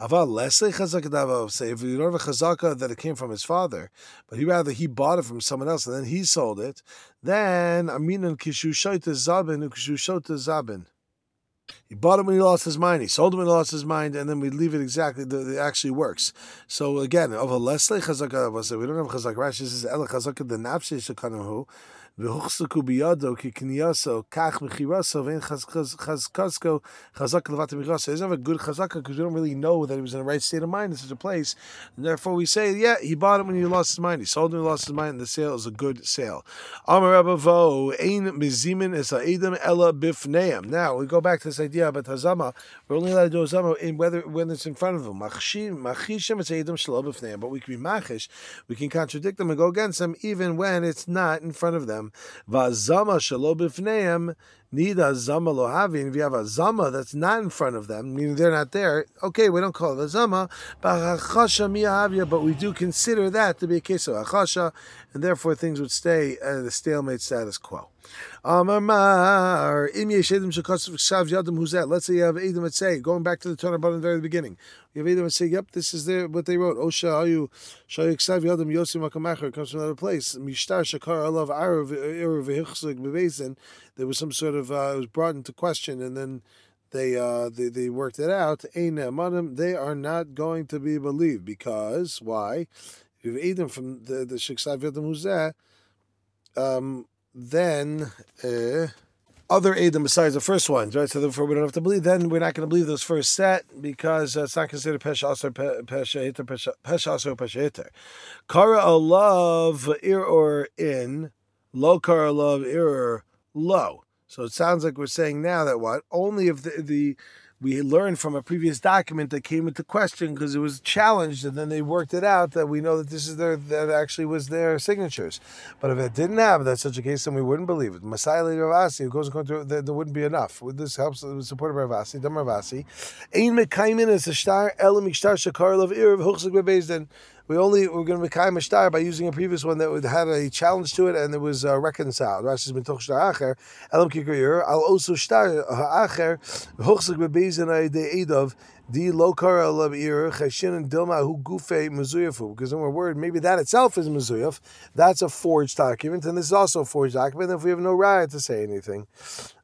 Aval 0.00 0.28
lesle 0.28 0.72
chazaka 0.72 1.50
say 1.50 1.70
if 1.70 1.82
you 1.82 1.96
don't 1.96 2.12
have 2.12 2.20
chazaka 2.22 2.78
that 2.78 2.90
it 2.90 2.98
came 2.98 3.14
from 3.14 3.30
his 3.30 3.44
father, 3.44 3.90
but 4.28 4.38
he 4.38 4.44
rather 4.44 4.72
he 4.72 4.86
bought 4.86 5.18
it 5.18 5.24
from 5.24 5.40
someone 5.40 5.68
else 5.68 5.86
and 5.86 5.96
then 5.96 6.04
he 6.04 6.24
sold 6.24 6.60
it, 6.60 6.82
then 7.22 7.86
aminan 7.86 8.36
kishu 8.36 8.70
shaita 8.70 9.10
zabin 9.10 9.68
kishu 9.68 9.94
shota 9.94 10.32
zabin. 10.32 10.86
He 11.88 11.94
bought 11.94 12.18
it 12.18 12.26
when 12.26 12.34
he 12.34 12.42
lost 12.42 12.64
his 12.64 12.76
mind. 12.76 13.00
He 13.02 13.08
sold 13.08 13.34
it 13.34 13.36
when 13.38 13.46
he 13.46 13.52
lost 13.52 13.70
his 13.70 13.86
mind, 13.86 14.14
and 14.16 14.28
then 14.28 14.38
we 14.38 14.50
leave 14.50 14.74
it 14.74 14.82
exactly. 14.82 15.24
It 15.24 15.58
actually 15.58 15.92
works. 15.92 16.32
So 16.66 16.98
again, 16.98 17.32
of 17.32 17.50
a 17.50 17.58
lesle 17.58 17.96
we 17.96 18.86
don't 18.86 18.96
have 18.96 19.06
chazaka. 19.06 19.36
Rashi 19.36 19.66
says 19.66 19.86
ela 19.86 20.06
chazaka 20.06 20.46
the 20.46 20.56
nafshi 20.56 20.98
shekanahu. 20.98 21.66
והוחזקו 22.17 22.81
בידו 22.81 23.33
כקנייסו, 23.37 24.23
כך 24.31 24.61
מכירסו, 24.61 25.25
ואין 25.25 25.41
חזקסקו 25.41 26.79
chazaka 27.19 27.49
levat 27.49 27.73
michasa. 27.73 28.07
He 28.07 28.11
doesn't 28.11 28.29
have 28.29 28.31
a 28.31 28.37
good 28.37 28.57
chazaka 28.57 28.95
because 28.95 29.17
we 29.17 29.23
don't 29.23 29.33
really 29.33 29.55
know 29.55 29.85
that 29.85 29.95
he 29.95 30.01
was 30.01 30.13
in 30.13 30.19
the 30.19 30.25
right 30.25 30.41
state 30.41 30.63
of 30.63 30.69
mind 30.69 30.93
in 30.93 30.97
such 30.97 31.11
a 31.11 31.15
place. 31.15 31.55
And 31.95 32.05
therefore, 32.05 32.33
we 32.33 32.45
say, 32.45 32.73
yeah, 32.73 32.95
he 33.01 33.15
bought 33.15 33.39
it 33.39 33.45
when 33.45 33.55
he 33.55 33.65
lost 33.65 33.91
his 33.91 33.99
mind. 33.99 34.21
He 34.21 34.25
sold 34.25 34.53
it 34.53 34.57
when 34.57 34.63
he 34.63 34.69
lost 34.69 34.85
his 34.85 34.93
mind, 34.93 35.11
and 35.11 35.21
the 35.21 35.27
sale 35.27 35.55
is 35.55 35.65
a 35.65 35.71
good 35.71 36.05
sale. 36.05 36.45
Amar 36.87 37.23
Vo, 37.37 37.91
ein 37.91 38.31
mizimin 38.39 38.95
es 38.95 39.09
ha'edim 39.11 39.57
ella 39.61 39.93
bifneim. 39.93 40.65
Now, 40.65 40.95
we 40.95 41.05
go 41.05 41.21
back 41.21 41.41
to 41.41 41.49
this 41.49 41.59
idea 41.59 41.87
about 41.87 42.05
hazama. 42.05 42.53
We're 42.87 42.97
only 42.97 43.11
allowed 43.11 43.23
to 43.23 43.29
do 43.29 43.37
hazama 43.43 43.77
in 43.77 43.97
whether 43.97 44.21
when 44.21 44.49
it's 44.49 44.65
in 44.65 44.75
front 44.75 44.95
of 44.95 45.03
them. 45.03 45.19
Machishim 45.19 46.39
es 46.39 46.49
ha'edim 46.49 46.75
shelo 46.75 47.03
bifneim. 47.03 47.39
But 47.39 47.49
we 47.49 47.59
can 47.59 47.73
be 47.73 47.77
machish. 47.77 48.29
We 48.67 48.75
can 48.75 48.89
contradict 48.89 49.37
them 49.37 49.49
and 49.49 49.57
go 49.57 49.67
against 49.67 49.99
them 49.99 50.15
even 50.21 50.57
when 50.57 50.83
it's 50.83 51.07
not 51.07 51.41
in 51.41 51.51
front 51.51 51.75
of 51.75 51.87
them 51.87 52.02
Vazama 52.50 53.18
shalo 53.18 53.56
bifneim 53.56 54.34
need 54.72 54.98
a 54.98 55.14
zama 55.14 55.52
lohavin. 55.52 56.08
If 56.08 56.16
you 56.16 56.22
have 56.22 56.34
a 56.34 56.44
zama 56.46 56.90
that's 56.90 57.14
not 57.14 57.42
in 57.42 57.50
front 57.50 57.76
of 57.76 57.86
them, 57.86 58.14
meaning 58.14 58.34
they're 58.34 58.50
not 58.50 58.72
there, 58.72 59.06
okay, 59.22 59.48
we 59.48 59.60
don't 59.60 59.72
call 59.72 59.98
it 59.98 60.04
a 60.04 60.08
zama, 60.08 60.48
but 60.80 62.40
we 62.42 62.54
do 62.54 62.72
consider 62.72 63.30
that 63.30 63.58
to 63.60 63.66
be 63.68 63.76
a 63.76 63.80
case 63.80 64.08
of 64.08 64.16
achasha, 64.26 64.72
and 65.12 65.22
therefore 65.22 65.54
things 65.54 65.80
would 65.80 65.92
stay 65.92 66.36
at 66.42 66.62
the 66.62 66.70
stalemate 66.70 67.20
status 67.20 67.56
quo. 67.56 67.88
Let's 68.44 68.68
say 72.06 72.14
you 72.14 72.22
have 72.22 72.36
Edom 72.36 72.62
that 72.62 72.72
say, 72.72 73.00
going 73.00 73.22
back 73.22 73.40
to 73.40 73.48
the 73.48 73.56
Torah 73.56 73.78
button 73.78 74.00
very 74.00 74.16
the 74.16 74.18
very 74.18 74.20
beginning. 74.20 74.58
You 74.92 75.00
have 75.00 75.10
Edom 75.10 75.24
that 75.24 75.30
say, 75.30 75.46
yep, 75.46 75.70
this 75.72 75.94
is 75.94 76.04
their, 76.04 76.28
what 76.28 76.46
they 76.46 76.56
wrote. 76.56 76.76
Osha 76.76 77.24
ayu 77.24 77.48
shayu 77.88 78.16
ksav 78.16 78.42
yadam 78.42 78.72
yosim 78.72 79.08
akamacher 79.08 79.52
comes 79.52 79.70
from 79.70 79.80
another 79.80 79.94
place. 79.94 80.34
Mishtar 80.34 80.84
shakar 80.84 81.24
alav 81.24 81.48
arav 81.48 81.88
erav 81.88 82.44
v'hichsig 82.44 82.98
b'beizin. 82.98 83.56
There 83.96 84.06
was 84.06 84.18
some 84.18 84.32
sort 84.32 84.54
of, 84.54 84.70
uh, 84.70 84.92
it 84.94 84.96
was 84.96 85.06
brought 85.06 85.34
into 85.34 85.52
question 85.52 86.02
and 86.02 86.16
then 86.16 86.42
they 86.94 87.16
uh, 87.16 87.50
they, 87.50 87.68
they 87.68 87.90
worked 87.90 88.18
it 88.18 88.30
out. 88.30 88.64
They 88.72 89.74
are 89.74 89.94
not 89.94 90.34
going 90.34 90.66
to 90.68 90.78
be 90.78 90.96
believed 90.96 91.44
because 91.44 92.22
why? 92.22 92.68
If 93.18 93.24
you 93.24 93.32
have 93.32 93.44
Edom 93.44 93.68
from 93.68 94.04
the 94.04 94.24
the 94.24 94.36
Shiksav 94.36 94.78
Yadam 94.78 95.10
Huzeh, 95.10 95.52
um, 96.56 97.06
then 97.34 98.12
uh, 98.42 98.86
other 99.50 99.74
Adam 99.74 100.02
besides 100.02 100.34
the 100.34 100.40
first 100.40 100.70
ones, 100.70 100.96
right? 100.96 101.08
So 101.08 101.20
therefore, 101.20 101.44
we 101.46 101.54
don't 101.54 101.64
have 101.64 101.72
to 101.72 101.80
believe. 101.80 102.02
Then 102.02 102.28
we're 102.28 102.38
not 102.38 102.54
going 102.54 102.68
to 102.68 102.72
believe 102.72 102.86
those 102.86 103.02
first 103.02 103.34
set 103.34 103.64
because 103.80 104.36
uh, 104.36 104.44
it's 104.44 104.56
not 104.56 104.68
considered 104.68 105.00
pesha 105.00 105.32
aser 105.32 105.50
pesha 105.50 106.26
iter 106.26 106.44
pesha 106.44 106.72
aser 107.14 107.36
pesha 107.36 107.66
iter. 107.66 107.90
Kara 108.48 108.80
alav 108.82 109.94
ir 110.02 110.22
or 110.22 110.68
in 110.78 111.30
low 111.72 112.00
kara 112.00 112.30
alav 112.30 112.64
ir 112.64 113.24
low. 113.52 114.04
So 114.26 114.44
it 114.44 114.52
sounds 114.52 114.84
like 114.84 114.96
we're 114.96 115.06
saying 115.06 115.42
now 115.42 115.64
that 115.64 115.78
what 115.78 116.02
only 116.10 116.48
if 116.48 116.62
the 116.62 116.82
the 116.82 117.16
we 117.64 117.80
learned 117.80 118.18
from 118.18 118.34
a 118.34 118.42
previous 118.42 118.78
document 118.78 119.30
that 119.30 119.42
came 119.42 119.66
into 119.66 119.82
question 119.82 120.34
because 120.34 120.54
it 120.54 120.58
was 120.58 120.80
challenged 120.80 121.46
and 121.46 121.56
then 121.56 121.70
they 121.70 121.80
worked 121.80 122.12
it 122.12 122.22
out 122.22 122.50
that 122.50 122.66
we 122.66 122.82
know 122.82 122.98
that 122.98 123.08
this 123.08 123.26
is 123.26 123.38
their 123.38 123.56
that 123.56 123.88
actually 123.88 124.26
was 124.26 124.48
their 124.48 124.78
signatures. 124.78 125.40
But 125.80 125.90
if 125.90 125.98
it 125.98 126.12
didn't 126.12 126.36
have 126.36 126.66
that 126.66 126.78
such 126.78 126.98
a 126.98 127.02
case, 127.02 127.24
then 127.24 127.34
we 127.34 127.40
wouldn't 127.40 127.66
believe 127.66 127.94
it. 127.94 128.02
Masai 128.02 128.40
Ravasi, 128.40 129.04
who 129.04 129.08
goes 129.08 129.28
according 129.28 129.60
to 129.60 129.64
there, 129.64 129.94
wouldn't 129.94 130.14
be 130.14 130.24
enough. 130.24 130.60
This 130.74 130.96
helps 130.96 131.22
with 131.22 131.46
support 131.46 131.70
of 131.70 131.78
Ravasi, 131.78 132.20
Dam 132.20 132.32
Ravasi. 132.32 132.84
Ein 133.34 133.56
mekaimin 133.56 134.10
is 134.10 134.26
a 134.26 134.34
star 134.34 134.74
elam 134.78 135.10
shtar 135.10 135.36
shakar 135.36 135.82
of 135.82 135.90
ir 135.90 136.12
of 136.12 136.20
huchzik 136.20 136.52
bebezdin. 136.52 137.08
We 137.46 137.58
only 137.58 137.86
we're 137.86 138.04
going 138.04 138.18
to 138.18 138.22
make 138.22 138.36
a 138.36 138.60
star 138.60 138.90
by 138.90 139.00
using 139.00 139.28
a 139.28 139.32
previous 139.32 139.64
one 139.64 139.76
that 139.78 140.04
had 140.04 140.28
a 140.28 140.48
challenge 140.48 140.94
to 140.94 141.08
it 141.08 141.16
and 141.16 141.34
it 141.34 141.38
was 141.38 141.64
uh, 141.64 141.78
reconciled. 141.78 142.44
Rashi's 142.44 142.72
told 142.84 143.02
star 143.02 143.32
acher 143.32 143.56
elam 143.92 144.08
kikir 144.08 144.62
al 144.62 144.80
also 144.80 145.14
star 145.14 145.48
ha'acher 145.48 146.38
hochsik 146.78 147.16
bebezin 147.16 147.92
de 147.92 148.24
edov 148.24 148.54
di 148.90 149.10
lokar 149.10 149.62
alabir 149.62 150.32
chashin 150.32 150.74
and 150.74 150.90
dilma 150.90 151.22
who 151.22 151.36
gufe 151.38 151.90
mezuyafu 151.90 152.56
because 152.56 152.74
we're 152.74 152.88
worried 152.88 153.16
maybe 153.18 153.38
that 153.38 153.58
itself 153.58 153.98
is 153.98 154.08
mezuyaf. 154.08 154.60
That's 154.94 155.20
a 155.20 155.28
forged 155.28 155.76
document 155.76 156.24
and 156.24 156.38
this 156.38 156.46
is 156.46 156.52
also 156.52 156.80
a 156.80 156.86
forged 156.86 157.14
document. 157.14 157.50
If 157.50 157.62
we 157.62 157.70
have 157.70 157.78
no 157.78 157.92
right 157.92 158.30
to 158.30 158.40
say 158.40 158.62
anything, 158.62 159.06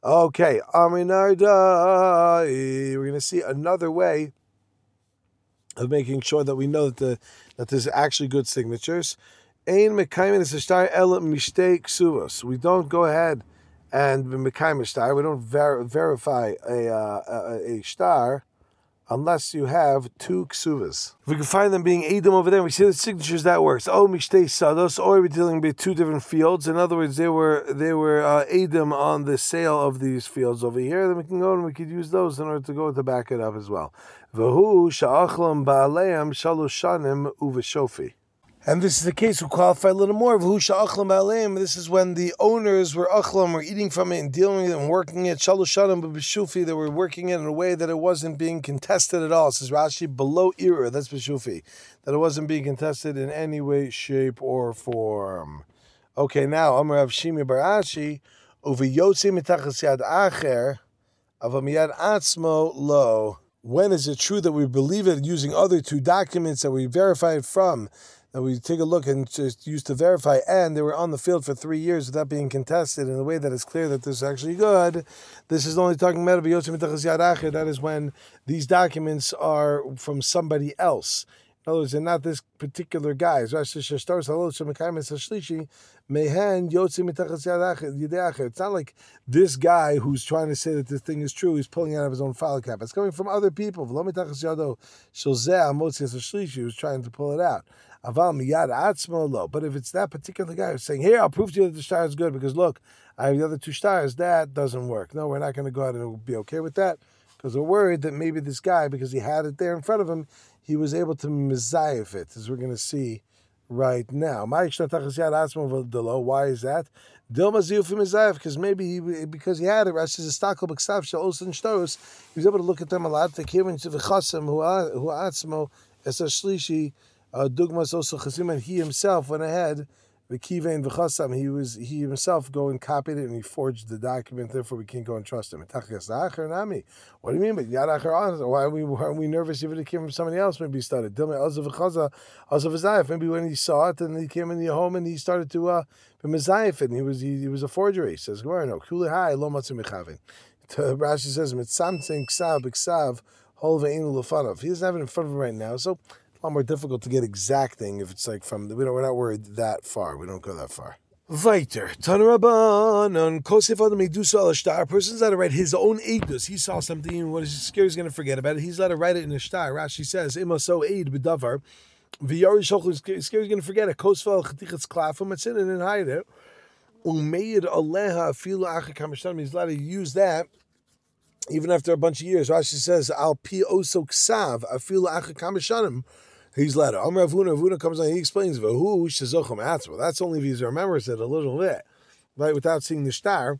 okay, 0.03 0.61
Aminarda, 0.73 2.45
we're 2.45 3.05
going 3.05 3.13
to 3.13 3.21
see 3.21 3.41
another 3.41 3.89
way 3.89 4.33
of 5.77 5.89
making 5.89 6.21
sure 6.21 6.43
that 6.43 6.55
we 6.55 6.67
know 6.67 6.89
that 6.89 6.97
the 6.97 7.19
that 7.61 7.67
there's 7.67 7.87
actually 7.89 8.27
good 8.27 8.47
signatures. 8.47 9.17
Ein 9.67 9.91
mekayim 9.91 10.41
is 10.41 10.51
a 10.51 10.59
star 10.59 10.89
el. 10.89 11.11
We 11.19 12.57
don't 12.57 12.89
go 12.89 13.05
ahead 13.05 13.43
and 13.93 14.25
mekayim 14.25 14.87
star. 14.87 15.13
We 15.13 15.21
don't 15.21 15.39
ver- 15.39 15.83
verify 15.83 16.53
a, 16.67 16.87
uh, 16.87 17.21
a, 17.27 17.73
a 17.73 17.83
star 17.83 18.45
unless 19.11 19.53
you 19.53 19.65
have 19.65 20.09
two 20.17 20.47
ksuvas. 20.47 21.13
If 21.21 21.27
we 21.27 21.35
can 21.35 21.43
find 21.43 21.71
them 21.71 21.83
being 21.83 22.03
Edom 22.03 22.33
over 22.33 22.49
there, 22.49 22.63
we 22.63 22.71
see 22.71 22.85
the 22.85 22.93
signatures 22.93 23.43
that 23.43 23.61
works. 23.61 23.87
Oh, 23.87 24.07
mishtei 24.07 24.45
sados, 24.45 24.97
or 24.97 25.21
we're 25.21 25.27
dealing 25.27 25.61
with 25.61 25.77
two 25.77 25.93
different 25.93 26.23
fields. 26.23 26.67
In 26.67 26.77
other 26.77 26.95
words, 26.95 27.17
they 27.17 27.27
were 27.27 27.63
they 27.69 27.93
were 27.93 28.23
uh, 28.23 28.45
Edom 28.49 28.91
on 28.91 29.25
the 29.25 29.37
sale 29.37 29.79
of 29.79 29.99
these 29.99 30.25
fields 30.25 30.63
over 30.63 30.79
here. 30.79 31.07
Then 31.07 31.17
we 31.17 31.23
can 31.25 31.39
go 31.39 31.53
and 31.53 31.63
we 31.63 31.73
could 31.73 31.89
use 31.89 32.09
those 32.09 32.39
in 32.39 32.47
order 32.47 32.65
to 32.65 32.73
go 32.73 32.91
to 32.91 33.03
back 33.03 33.29
it 33.29 33.39
up 33.39 33.55
as 33.55 33.69
well. 33.69 33.93
V'hu 34.33 34.89
sha'achlam 34.89 35.65
ba'aleim. 35.65 36.31
And 38.63 38.81
this 38.81 38.99
is 38.99 39.03
the 39.03 39.11
case. 39.11 39.41
We 39.41 39.49
qualify 39.49 39.89
a 39.89 39.93
little 39.93 40.15
more. 40.15 40.39
This 40.39 41.75
is 41.75 41.89
when 41.89 42.13
the 42.13 42.33
owners 42.39 42.95
were 42.95 43.09
achlam, 43.11 43.53
were 43.53 43.61
eating 43.61 43.89
from 43.89 44.13
it 44.13 44.19
and 44.19 44.31
dealing 44.31 44.61
with 44.61 44.71
it 44.71 44.77
and 44.77 44.87
working 44.87 45.25
it. 45.25 45.39
Shalushanim 45.39 46.01
b'shufi, 46.13 46.65
they 46.65 46.71
were 46.71 46.89
working 46.89 47.29
it 47.29 47.41
in 47.41 47.45
a 47.45 47.51
way 47.51 47.75
that 47.75 47.89
it 47.89 47.97
wasn't 47.97 48.37
being 48.37 48.61
contested 48.61 49.21
at 49.21 49.33
all. 49.33 49.49
It 49.49 49.55
says 49.55 49.71
Rashi 49.71 50.07
below 50.15 50.53
ira. 50.61 50.89
That's 50.89 51.09
b'shufi, 51.09 51.63
that 52.03 52.13
it 52.13 52.17
wasn't 52.17 52.47
being 52.47 52.63
contested 52.63 53.17
in 53.17 53.29
any 53.29 53.59
way, 53.59 53.89
shape, 53.89 54.41
or 54.41 54.73
form. 54.73 55.65
Okay, 56.17 56.45
now 56.45 56.77
Amar 56.77 56.97
Rav 56.97 57.09
Shimi 57.09 57.43
Barashi 57.43 58.21
uviyotzi 58.63 59.31
mitachas 59.37 59.81
yad 59.83 59.99
acher 59.99 60.77
avamiyad 61.41 61.93
atzmo 61.97 62.71
lo. 62.75 63.39
When 63.63 63.91
is 63.91 64.07
it 64.07 64.17
true 64.17 64.41
that 64.41 64.53
we 64.53 64.65
believe 64.65 65.05
it 65.05 65.23
using 65.23 65.53
other 65.53 65.81
two 65.81 65.99
documents 65.99 66.63
that 66.63 66.71
we 66.71 66.87
verified 66.87 67.45
from? 67.45 67.89
that 68.31 68.41
we 68.41 68.57
take 68.57 68.79
a 68.79 68.85
look 68.85 69.07
and 69.07 69.29
just 69.29 69.67
use 69.67 69.83
to 69.83 69.93
verify, 69.93 70.39
and 70.47 70.75
they 70.75 70.81
were 70.81 70.95
on 70.95 71.11
the 71.11 71.17
field 71.17 71.43
for 71.43 71.53
three 71.53 71.77
years 71.77 72.07
without 72.07 72.29
being 72.29 72.47
contested 72.47 73.07
in 73.09 73.15
a 73.15 73.23
way 73.23 73.37
that 73.37 73.51
is 73.51 73.65
clear 73.65 73.89
that 73.89 74.03
this 74.03 74.17
is 74.17 74.23
actually 74.23 74.55
good. 74.55 75.05
This 75.49 75.65
is 75.65 75.77
only 75.77 75.97
talking 75.97 76.23
about 76.23 76.41
that 77.51 77.67
is 77.67 77.81
when 77.81 78.13
these 78.45 78.65
documents 78.65 79.33
are 79.33 79.83
from 79.97 80.21
somebody 80.21 80.73
else. 80.79 81.25
In 81.65 81.71
other 81.71 81.81
words, 81.81 81.91
they're 81.91 82.01
not 82.01 82.23
this 82.23 82.41
particular 82.57 83.13
guy. 83.13 83.41
It's 83.41 83.53
not 83.53 83.75
like 88.73 88.95
this 89.27 89.55
guy 89.57 89.97
who's 89.97 90.23
trying 90.25 90.47
to 90.47 90.55
say 90.55 90.73
that 90.73 90.87
this 90.87 91.01
thing 91.01 91.21
is 91.21 91.31
true. 91.31 91.55
He's 91.55 91.67
pulling 91.67 91.95
out 91.95 92.05
of 92.05 92.11
his 92.11 92.21
own 92.21 92.33
file 92.33 92.61
cap. 92.61 92.81
It's 92.81 92.91
coming 92.91 93.11
from 93.11 93.27
other 93.27 93.51
people. 93.51 93.85
Who's 93.85 93.95
trying 96.75 97.03
to 97.03 97.11
pull 97.11 97.31
it 97.31 97.39
out. 97.39 97.65
But 98.03 99.63
if 99.63 99.75
it's 99.75 99.91
that 99.91 100.09
particular 100.09 100.55
guy 100.55 100.71
who's 100.71 100.81
saying, 100.81 101.01
"Here, 101.01 101.19
I'll 101.19 101.29
prove 101.29 101.51
to 101.53 101.61
you 101.61 101.67
that 101.67 101.75
the 101.75 101.83
star 101.83 102.03
is 102.05 102.15
good," 102.15 102.33
because 102.33 102.55
look, 102.55 102.81
I 103.19 103.27
have 103.27 103.37
the 103.37 103.45
other 103.45 103.59
two 103.59 103.71
stars. 103.71 104.15
That 104.15 104.55
doesn't 104.55 104.87
work. 104.87 105.13
No, 105.13 105.27
we're 105.27 105.37
not 105.37 105.53
going 105.53 105.65
to 105.65 105.71
go 105.71 105.83
out 105.83 105.93
and 105.93 106.25
be 106.25 106.35
okay 106.37 106.59
with 106.59 106.73
that 106.73 106.97
because 107.41 107.57
we're 107.57 107.63
worried 107.63 108.03
that 108.03 108.13
maybe 108.13 108.39
this 108.39 108.59
guy, 108.59 108.87
because 108.87 109.11
he 109.11 109.17
had 109.17 109.47
it 109.47 109.57
there 109.57 109.75
in 109.75 109.81
front 109.81 109.99
of 109.99 110.07
him, 110.07 110.27
he 110.61 110.75
was 110.75 110.93
able 110.93 111.15
to 111.15 111.25
mizayif 111.27 112.13
it, 112.13 112.37
as 112.37 112.47
we're 112.47 112.55
going 112.55 112.69
to 112.69 112.77
see 112.77 113.23
right 113.67 114.11
now. 114.11 114.45
Why 114.45 114.65
is 114.65 114.77
that? 116.61 116.87
Because 117.33 118.57
maybe 118.59 118.85
he, 118.85 119.25
because 119.25 119.57
he 119.57 119.65
had 119.65 119.87
it, 119.87 119.95
Rashi 119.95 120.17
says, 120.17 120.37
"Stakel 120.37 120.67
b'ksav 120.67 121.01
shalos 121.01 121.41
and 121.41 121.53
shtos." 121.53 121.97
He 122.35 122.39
was 122.39 122.45
able 122.45 122.59
to 122.59 122.63
look 122.63 122.81
at 122.81 122.89
them 122.89 123.05
a 123.05 123.09
lot. 123.09 123.33
The 123.33 123.43
kivin 123.43 123.81
to 123.81 123.89
v'chasam 123.89 124.45
who 124.45 125.07
atzmo 125.07 125.71
es 126.05 126.19
a 126.21 126.25
shlishi 126.25 126.91
uh, 127.33 127.47
Dugmas 127.47 127.93
also 127.93 128.17
Chasim, 128.17 128.51
and 128.51 128.61
he 128.61 128.75
himself 128.77 129.29
went 129.29 129.43
ahead. 129.43 129.87
Kivain 130.39 130.83
v'chasam, 130.83 131.35
he 131.37 131.49
was 131.49 131.75
he 131.75 132.01
himself 132.01 132.51
go 132.51 132.69
and 132.69 132.79
copied 132.79 133.17
it 133.17 133.25
and 133.25 133.35
he 133.35 133.41
forged 133.41 133.89
the 133.89 133.97
document. 133.97 134.51
Therefore, 134.51 134.77
we 134.77 134.85
can't 134.85 135.03
go 135.03 135.15
and 135.15 135.25
trust 135.25 135.53
him. 135.53 135.59
What 135.59 137.31
do 137.31 137.33
you 137.33 137.39
mean? 137.39 137.55
But 137.55 137.69
yad 137.69 138.47
Why 138.47 138.61
are 138.63 138.69
we 138.69 138.83
why 138.83 139.03
are 139.03 139.13
we 139.13 139.27
nervous 139.27 139.61
if 139.61 139.71
it 139.71 139.85
came 139.85 140.01
from 140.01 140.11
somebody 140.11 140.37
else? 140.37 140.59
Maybe 140.59 140.77
he 140.77 140.81
started. 140.81 141.17
Maybe 143.09 143.27
when 143.27 143.49
he 143.49 143.55
saw 143.55 143.89
it 143.89 144.01
and 144.01 144.17
he 144.17 144.27
came 144.27 144.51
in 144.51 144.59
the 144.59 144.73
home 144.73 144.95
and 144.95 145.05
he 145.05 145.17
started 145.17 145.51
to 145.51 145.69
uh 145.69 145.83
mezayif 146.23 146.81
and 146.81 146.93
he 146.93 147.01
was 147.01 147.21
he, 147.21 147.39
he 147.39 147.47
was 147.47 147.63
a 147.63 147.67
forgery. 147.67 148.11
He 148.11 148.17
says 148.17 148.43
no 148.43 148.51
kulihai 148.51 149.37
lo 149.37 149.49
matzim. 149.49 149.81
Rashi 150.71 151.27
says 151.27 151.53
mitzamtzing 151.53 152.27
ksav 152.27 152.61
b'ksav 152.61 153.19
hol 153.55 153.81
ve'inu 153.81 154.13
lefanav. 154.13 154.61
He 154.61 154.69
doesn't 154.69 154.85
have 154.85 154.95
it 154.95 154.99
in 154.99 155.07
front 155.07 155.27
of 155.27 155.35
him 155.35 155.39
right 155.39 155.53
now, 155.53 155.75
so 155.75 155.99
a 156.41 156.47
lot 156.47 156.53
more 156.53 156.63
difficult 156.63 157.03
to 157.03 157.09
get 157.09 157.23
exacting 157.23 157.99
if 157.99 158.09
it's 158.09 158.27
like 158.27 158.43
from 158.43 158.67
we 158.67 158.83
don't 158.83 158.93
we're 158.93 159.01
not 159.01 159.15
worried 159.15 159.45
that 159.57 159.85
far. 159.85 160.17
We 160.17 160.25
don't 160.25 160.41
go 160.41 160.55
that 160.55 160.71
far. 160.71 160.97
Weiter. 161.27 161.91
Tanaraban 162.01 163.15
on 163.15 163.41
Kosef 163.41 163.85
Adam 163.85 163.99
Medusa 163.99 164.39
al 164.39 164.53
Shtar. 164.53 164.81
A 164.81 164.87
person's 164.87 165.21
allowed 165.21 165.29
to 165.29 165.37
write 165.37 165.51
his 165.51 165.73
own 165.73 165.99
Eidus. 165.99 166.47
He 166.47 166.57
saw 166.57 166.79
something 166.79 167.17
and 167.17 167.31
what 167.31 167.43
is 167.43 167.61
scared 167.61 167.85
he's 167.85 167.95
going 167.95 168.09
to 168.09 168.13
forget 168.13 168.39
about 168.39 168.57
it. 168.57 168.63
He's 168.63 168.79
allowed 168.79 168.89
to 168.89 168.95
write 168.95 169.15
it 169.15 169.23
in 169.23 169.31
a 169.31 169.39
Shtar. 169.39 169.71
Rashi 169.71 170.05
says, 170.05 170.35
Imaso 170.35 170.83
Eid 170.83 171.11
B'davar. 171.11 171.61
V'yari 172.21 172.59
is 172.59 172.97
scared 172.97 173.43
he's 173.43 173.49
going 173.49 173.61
to 173.61 173.65
forget 173.65 173.87
it. 173.87 173.97
Kosef 173.97 174.43
Chatichatz 174.43 174.87
Klafim. 174.87 175.31
It's 175.31 175.45
in 175.45 175.55
it 175.55 175.61
and 175.61 175.81
hide 175.81 176.09
it. 176.09 176.27
Umeid 177.05 177.61
Aleha 177.61 178.31
Afilu 178.31 178.65
Acha 178.65 178.93
Kamashtanim. 178.93 179.39
He's 179.39 179.53
allowed 179.53 179.67
to 179.67 179.75
use 179.75 180.13
that 180.13 180.47
even 181.49 181.71
after 181.71 181.93
a 181.93 181.97
bunch 181.97 182.19
of 182.19 182.27
years. 182.27 182.49
Rashi 182.49 182.75
says, 182.75 183.09
Al 183.09 183.35
Pi 183.35 183.61
Oso 183.71 184.05
Ksav 184.05 184.63
Afilu 184.69 185.07
Acha 185.07 185.33
Kamashtanim 186.55 186.63
he's 186.63 186.75
led. 186.75 186.95
Amr 186.95 187.27
Avuna, 187.27 187.57
Avuna 187.57 187.79
comes 187.79 187.99
on, 187.99 188.07
he 188.07 188.19
explains, 188.19 188.59
Vahu 188.59 189.05
Shazochem 189.07 189.57
Atzma. 189.57 189.97
That's 189.97 190.21
only 190.21 190.39
if 190.39 190.59
he 190.59 190.65
remembers 190.65 191.07
it 191.07 191.19
a 191.19 191.25
little 191.25 191.57
bit, 191.57 191.81
right, 192.37 192.53
without 192.53 192.83
seeing 192.83 193.03
the 193.03 193.11
star. 193.11 193.59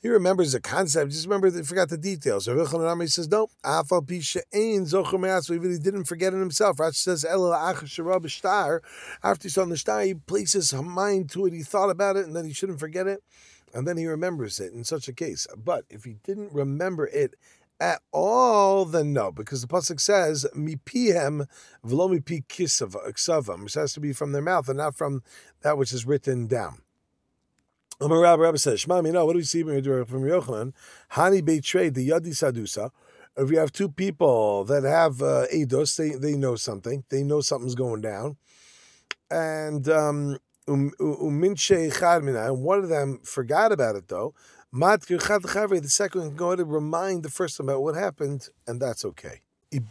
He 0.00 0.08
remembers 0.08 0.50
the 0.50 0.60
concept, 0.60 1.12
just 1.12 1.26
remember, 1.26 1.48
he 1.48 1.62
forgot 1.62 1.88
the 1.88 1.96
details. 1.96 2.46
So 2.46 2.58
He 2.58 3.06
says, 3.06 3.28
no, 3.28 3.46
Afal 3.64 4.04
Pisha 4.04 4.40
Ain 4.52 4.84
Zochem 4.84 5.20
Atzma, 5.20 5.54
even 5.54 5.70
he 5.70 5.78
didn't 5.78 6.04
forget 6.04 6.34
it 6.34 6.38
himself. 6.38 6.78
Rashi 6.78 6.96
says, 6.96 7.24
El 7.24 7.52
Ach 7.52 7.86
star. 8.28 8.82
After 9.22 9.44
he 9.44 9.48
saw 9.48 9.64
the 9.64 9.76
star, 9.76 10.00
he 10.00 10.14
places 10.14 10.72
his 10.72 10.82
mind 10.82 11.30
to 11.30 11.46
it, 11.46 11.52
he 11.52 11.62
thought 11.62 11.88
about 11.88 12.16
it, 12.16 12.26
and 12.26 12.34
then 12.34 12.44
he 12.44 12.52
shouldn't 12.52 12.80
forget 12.80 13.06
it. 13.06 13.22
And 13.72 13.86
then 13.86 13.96
he 13.96 14.06
remembers 14.06 14.58
it 14.58 14.72
in 14.72 14.82
such 14.84 15.06
a 15.06 15.12
case. 15.12 15.46
But 15.56 15.84
if 15.88 16.02
he 16.02 16.16
didn't 16.24 16.52
remember 16.52 17.06
it 17.06 17.36
at 17.82 18.00
all, 18.12 18.84
then 18.84 19.12
no, 19.12 19.32
because 19.32 19.60
the 19.60 19.66
pasuk 19.66 19.98
says 19.98 20.46
mipihem 20.56 21.48
v'lo 21.84 22.16
mipi 22.16 22.46
kisavam, 22.46 23.64
which 23.64 23.74
has 23.74 23.92
to 23.92 23.98
be 23.98 24.12
from 24.12 24.30
their 24.30 24.40
mouth 24.40 24.68
and 24.68 24.78
not 24.78 24.94
from 24.94 25.24
that 25.62 25.76
which 25.76 25.92
is 25.92 26.06
written 26.06 26.46
down. 26.46 26.82
Amar 28.00 28.20
Rabbi 28.20 28.42
Rabbi 28.42 28.56
says, 28.56 28.80
Shema, 28.80 29.02
you 29.02 29.10
know, 29.10 29.26
what 29.26 29.32
do 29.32 29.38
we 29.38 29.42
see 29.42 29.62
from 29.62 29.72
Yochanan? 29.72 30.72
Hani 31.12 31.44
betrayed 31.44 31.94
the 31.94 32.08
yadi 32.08 32.28
sadusa. 32.28 32.90
If 33.36 33.50
you 33.50 33.58
have 33.58 33.72
two 33.72 33.88
people 33.88 34.62
that 34.64 34.84
have 34.84 35.20
uh, 35.20 35.46
eidos, 35.52 35.96
they 35.96 36.10
they 36.10 36.36
know 36.36 36.54
something. 36.54 37.02
They 37.08 37.24
know 37.24 37.40
something's 37.40 37.74
going 37.74 38.02
down, 38.02 38.36
and 39.28 39.88
um, 39.88 40.38
um, 40.68 40.92
um, 41.00 41.40
one 41.40 42.78
of 42.78 42.88
them 42.88 43.20
forgot 43.24 43.72
about 43.72 43.96
it 43.96 44.06
though. 44.06 44.34
The 44.74 45.82
second 45.88 46.22
can 46.22 46.34
go 46.34 46.46
ahead 46.46 46.60
and 46.60 46.72
remind 46.72 47.24
the 47.24 47.28
first 47.28 47.58
one 47.58 47.68
about 47.68 47.82
what 47.82 47.94
happened, 47.94 48.48
and 48.66 48.80
that's 48.80 49.04
okay. 49.04 49.42
What 49.70 49.82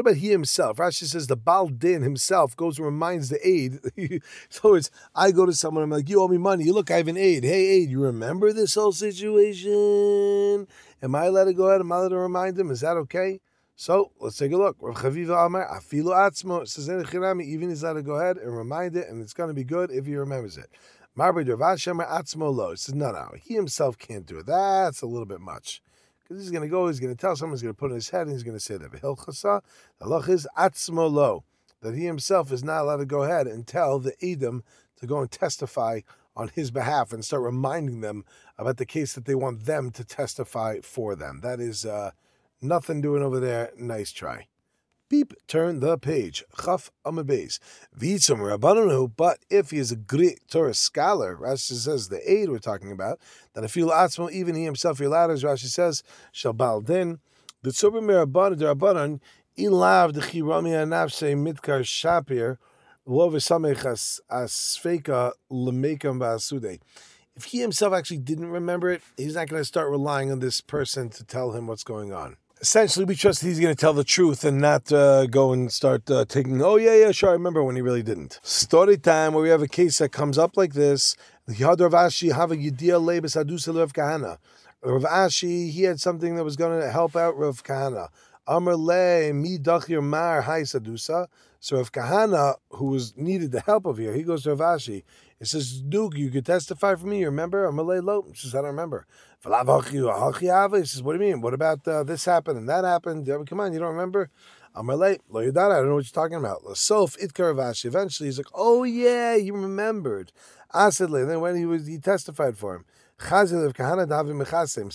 about 0.00 0.16
he 0.16 0.28
himself? 0.28 0.78
Rashi 0.78 1.04
says 1.04 1.28
the 1.28 1.36
Baldin 1.36 2.02
himself 2.02 2.56
goes 2.56 2.78
and 2.78 2.86
reminds 2.86 3.28
the 3.28 3.48
aid. 3.48 3.78
so 4.48 4.74
it's 4.74 4.90
I 5.14 5.30
go 5.30 5.46
to 5.46 5.52
someone, 5.52 5.84
I'm 5.84 5.90
like, 5.90 6.08
you 6.08 6.20
owe 6.20 6.26
me 6.26 6.38
money. 6.38 6.64
You 6.64 6.72
look, 6.72 6.90
I 6.90 6.96
have 6.96 7.06
an 7.06 7.16
aid. 7.16 7.44
Hey, 7.44 7.66
aid, 7.66 7.90
you 7.90 8.00
remember 8.00 8.52
this 8.52 8.74
whole 8.74 8.90
situation? 8.90 10.66
Am 11.00 11.14
I 11.14 11.26
allowed 11.26 11.44
to 11.44 11.52
go 11.52 11.68
ahead? 11.68 11.80
Am 11.80 11.92
I 11.92 11.98
allowed 11.98 12.08
to 12.08 12.18
remind 12.18 12.58
him? 12.58 12.72
Is 12.72 12.80
that 12.80 12.96
okay? 12.96 13.38
So 13.76 14.12
let's 14.20 14.36
take 14.36 14.52
a 14.52 14.56
look. 14.56 14.76
Rav 14.80 14.96
Chaviva 14.96 15.46
Amar 15.46 15.66
Afilu 15.68 16.12
Atzmo 16.14 16.66
says 16.66 16.88
even 16.88 17.68
he's 17.68 17.82
allowed 17.82 17.94
to 17.94 18.02
go 18.02 18.14
ahead 18.14 18.36
and 18.36 18.56
remind 18.56 18.96
it, 18.96 19.08
and 19.08 19.20
it's 19.20 19.34
going 19.34 19.48
to 19.48 19.54
be 19.54 19.64
good 19.64 19.90
if 19.90 20.06
he 20.06 20.16
remembers 20.16 20.56
it. 20.56 20.70
Marbe 21.16 21.48
Rav 21.48 21.58
Atzmo 21.58 22.54
Lo 22.54 22.74
says 22.74 22.94
no, 22.94 23.10
no, 23.10 23.30
he 23.42 23.54
himself 23.54 23.98
can't 23.98 24.26
do 24.26 24.38
it. 24.38 24.46
That's 24.46 25.02
a 25.02 25.06
little 25.06 25.26
bit 25.26 25.40
much. 25.40 25.82
Because 26.22 26.42
he's 26.42 26.50
going 26.50 26.62
to 26.62 26.68
go, 26.68 26.86
he's 26.86 27.00
going 27.00 27.14
to 27.14 27.20
tell 27.20 27.36
someone, 27.36 27.54
he's 27.54 27.62
going 27.62 27.74
to 27.74 27.78
put 27.78 27.90
in 27.90 27.96
his 27.96 28.10
head, 28.10 28.22
and 28.22 28.32
he's 28.32 28.42
going 28.42 28.56
to 28.56 28.64
say 28.64 28.76
that. 28.76 28.92
The 28.92 28.98
halach 28.98 30.28
is 30.28 30.46
atzmo 30.56 31.42
that 31.82 31.94
he 31.94 32.06
himself 32.06 32.50
is 32.50 32.64
not 32.64 32.82
allowed 32.82 32.96
to 32.96 33.04
go 33.04 33.24
ahead 33.24 33.46
and 33.46 33.66
tell 33.66 33.98
the 33.98 34.14
Edom 34.22 34.64
to 34.96 35.06
go 35.06 35.20
and 35.20 35.30
testify 35.30 36.00
on 36.34 36.48
his 36.48 36.70
behalf 36.70 37.12
and 37.12 37.24
start 37.24 37.42
reminding 37.42 38.00
them 38.00 38.24
about 38.56 38.78
the 38.78 38.86
case 38.86 39.12
that 39.12 39.26
they 39.26 39.34
want 39.34 39.66
them 39.66 39.90
to 39.90 40.02
testify 40.02 40.80
for 40.80 41.14
them. 41.14 41.40
That 41.42 41.60
is 41.60 41.84
uh, 41.84 42.12
nothing 42.64 43.00
doing 43.00 43.22
over 43.22 43.38
there. 43.38 43.70
Nice 43.76 44.10
try. 44.10 44.46
Beep, 45.10 45.34
turn 45.46 45.80
the 45.80 45.98
page. 45.98 46.42
Chaf 46.60 46.90
amabes. 47.04 47.58
Vitzum 47.96 48.38
rabbananu, 48.38 49.12
but 49.14 49.38
if 49.50 49.70
he 49.70 49.78
is 49.78 49.92
a 49.92 49.96
great 49.96 50.40
Torah 50.48 50.72
scholar, 50.72 51.36
Rashi 51.36 51.74
says 51.74 52.08
the 52.08 52.20
aid 52.28 52.48
we're 52.48 52.58
talking 52.58 52.90
about, 52.90 53.20
that 53.52 53.64
if 53.64 53.76
you 53.76 53.86
atzmo, 53.88 54.32
even 54.32 54.54
he 54.54 54.64
himself, 54.64 54.98
your 54.98 55.10
ladders, 55.10 55.44
Rashi 55.44 55.66
says, 55.66 56.02
shall 56.32 56.54
baldin. 56.54 57.20
The 57.62 57.70
tzubim 57.70 58.06
rabbanan, 58.06 58.58
the 58.58 58.74
rabbanan, 58.74 59.20
ilav 59.58 60.14
the 60.14 60.20
chirami 60.20 60.70
anavse 60.70 61.36
mitkar 61.36 61.82
shapir, 61.82 62.56
lo 63.04 63.30
v'samech 63.30 64.20
asfeka 64.32 65.32
lemekam 65.52 66.18
ba'asude. 66.18 66.80
If 67.36 67.44
he 67.44 67.60
himself 67.60 67.92
actually 67.92 68.18
didn't 68.18 68.50
remember 68.50 68.90
it, 68.90 69.02
he's 69.18 69.34
not 69.34 69.48
going 69.48 69.60
to 69.60 69.66
start 69.66 69.90
relying 69.90 70.32
on 70.32 70.38
this 70.38 70.62
person 70.62 71.10
to 71.10 71.24
tell 71.24 71.52
him 71.52 71.66
what's 71.66 71.84
going 71.84 72.12
on 72.12 72.36
essentially 72.64 73.04
we 73.04 73.14
trust 73.14 73.42
he's 73.42 73.60
going 73.60 73.74
to 73.74 73.78
tell 73.78 73.92
the 73.92 74.02
truth 74.02 74.42
and 74.42 74.58
not 74.58 74.90
uh, 74.90 75.26
go 75.26 75.52
and 75.52 75.70
start 75.70 76.10
uh, 76.10 76.24
taking 76.24 76.62
oh 76.62 76.76
yeah 76.76 76.94
yeah 76.94 77.12
sure 77.12 77.28
i 77.28 77.32
remember 77.34 77.62
when 77.62 77.76
he 77.76 77.82
really 77.82 78.02
didn't 78.02 78.40
story 78.42 78.96
time 78.96 79.34
where 79.34 79.42
we 79.42 79.50
have 79.50 79.60
a 79.60 79.68
case 79.68 79.98
that 79.98 80.12
comes 80.12 80.38
up 80.38 80.56
like 80.56 80.72
this 80.72 81.14
Rav 84.84 85.02
Ashi 85.02 85.70
he 85.70 85.82
had 85.82 86.00
something 86.00 86.36
that 86.36 86.44
was 86.44 86.56
going 86.56 86.80
to 86.80 86.90
help 86.90 87.16
out 87.16 87.36
Rav 87.36 87.62
Kahana. 87.62 88.08
Amr 88.46 88.76
Mi 89.32 89.58
Dachir 89.58 90.02
Mar 90.02 90.42
Hai 90.42 90.62
Sadusa. 90.62 91.26
So 91.60 91.76
Rav 91.78 91.92
Kahana, 91.92 92.54
who 92.70 92.86
was 92.86 93.14
needed 93.16 93.52
the 93.52 93.60
help 93.60 93.86
of 93.86 93.96
here, 93.98 94.14
he 94.14 94.22
goes 94.22 94.42
to 94.44 94.54
Rav 94.54 94.78
Ashi. 94.78 95.02
He 95.38 95.44
says, 95.44 95.80
Duke, 95.80 96.16
you 96.16 96.30
could 96.30 96.46
testify 96.46 96.94
for 96.94 97.06
me. 97.06 97.20
You 97.20 97.26
remember? 97.26 97.66
Amr 97.66 97.82
Le 97.82 98.00
Lo. 98.00 98.24
He 98.28 98.34
says, 98.34 98.54
I 98.54 98.58
don't 98.58 98.66
remember. 98.66 99.06
He 99.44 99.50
says, 99.50 101.02
What 101.02 101.18
do 101.18 101.24
you 101.24 101.32
mean? 101.32 101.40
What 101.40 101.54
about 101.54 101.86
uh, 101.86 102.02
this 102.02 102.24
happened 102.24 102.58
and 102.58 102.68
that 102.68 102.84
happened? 102.84 103.26
Come 103.46 103.60
on, 103.60 103.72
you 103.72 103.78
don't 103.78 103.92
remember? 103.92 104.30
Lo 104.76 104.82
Yadara. 104.82 105.72
I 105.72 105.76
don't 105.76 105.88
know 105.88 105.94
what 105.96 106.04
you're 106.04 106.22
talking 106.22 106.36
about. 106.38 106.76
Sof 106.76 107.16
Itkar 107.18 107.56
Rav 107.56 107.74
Ashi. 107.74 107.84
Eventually, 107.86 108.28
he's 108.28 108.38
like, 108.38 108.46
Oh 108.54 108.84
yeah, 108.84 109.36
you 109.36 109.54
remembered. 109.54 110.32
Asidle. 110.74 111.22
And 111.22 111.30
then 111.30 111.40
when 111.40 111.56
he 111.56 111.66
was, 111.66 111.86
he 111.86 111.98
testified 111.98 112.56
for 112.56 112.74
him. 112.76 112.84
So 113.20 113.26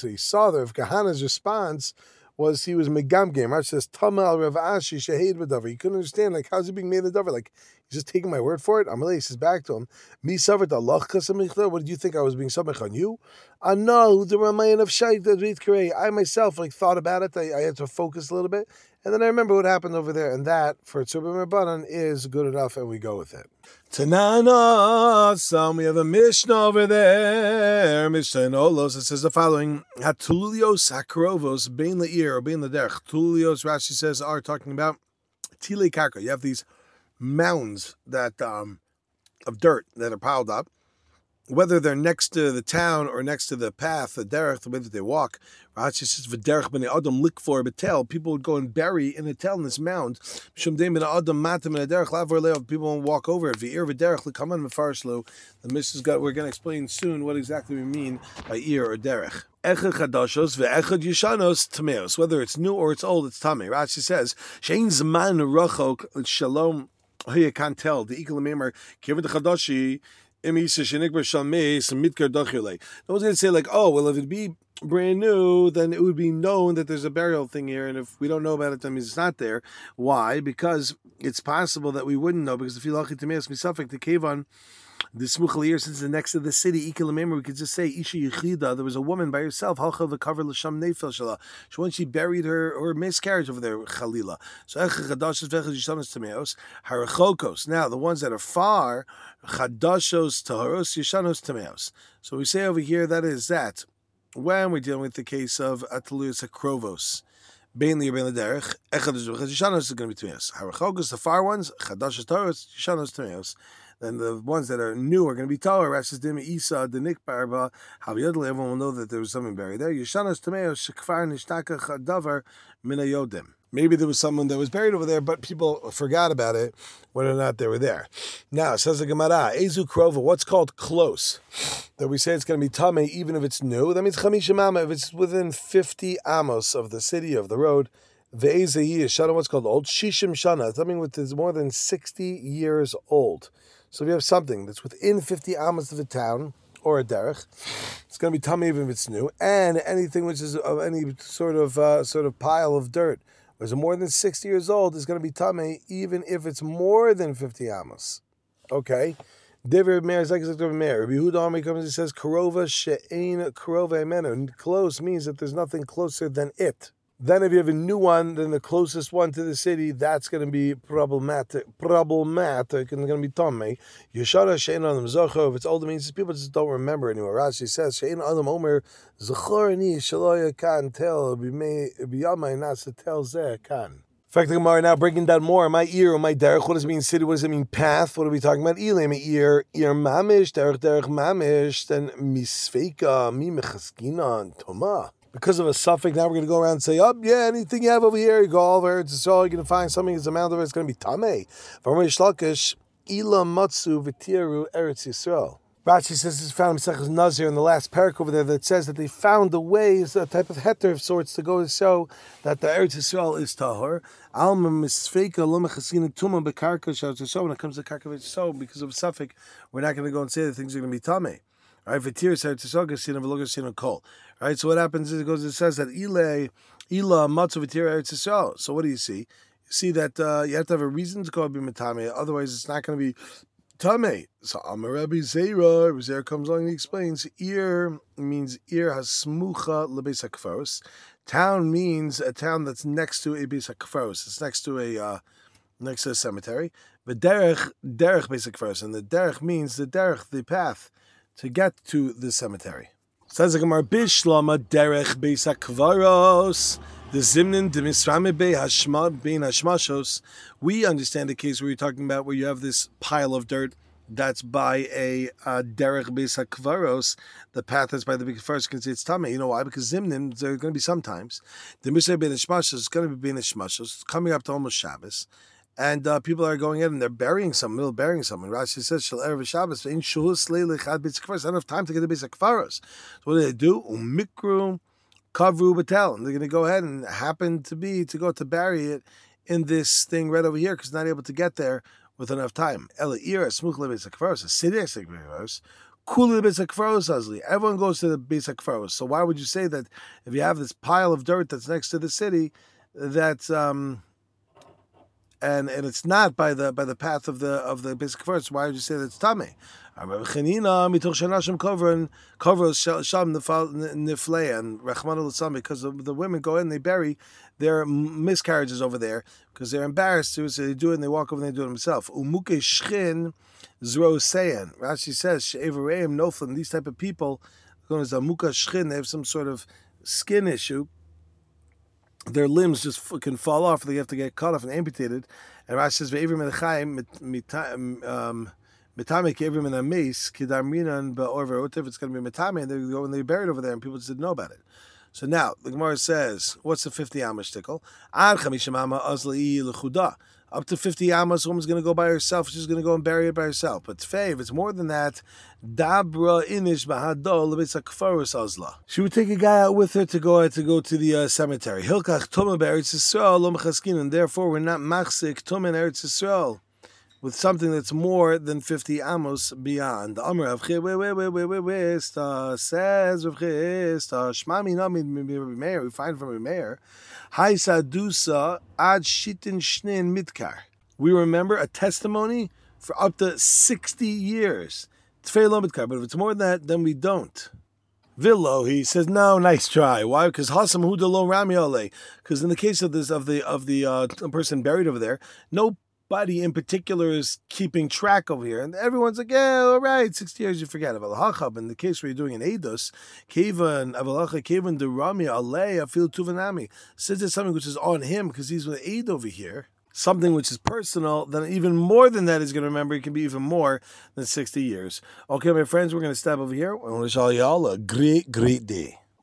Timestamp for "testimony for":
381.67-382.99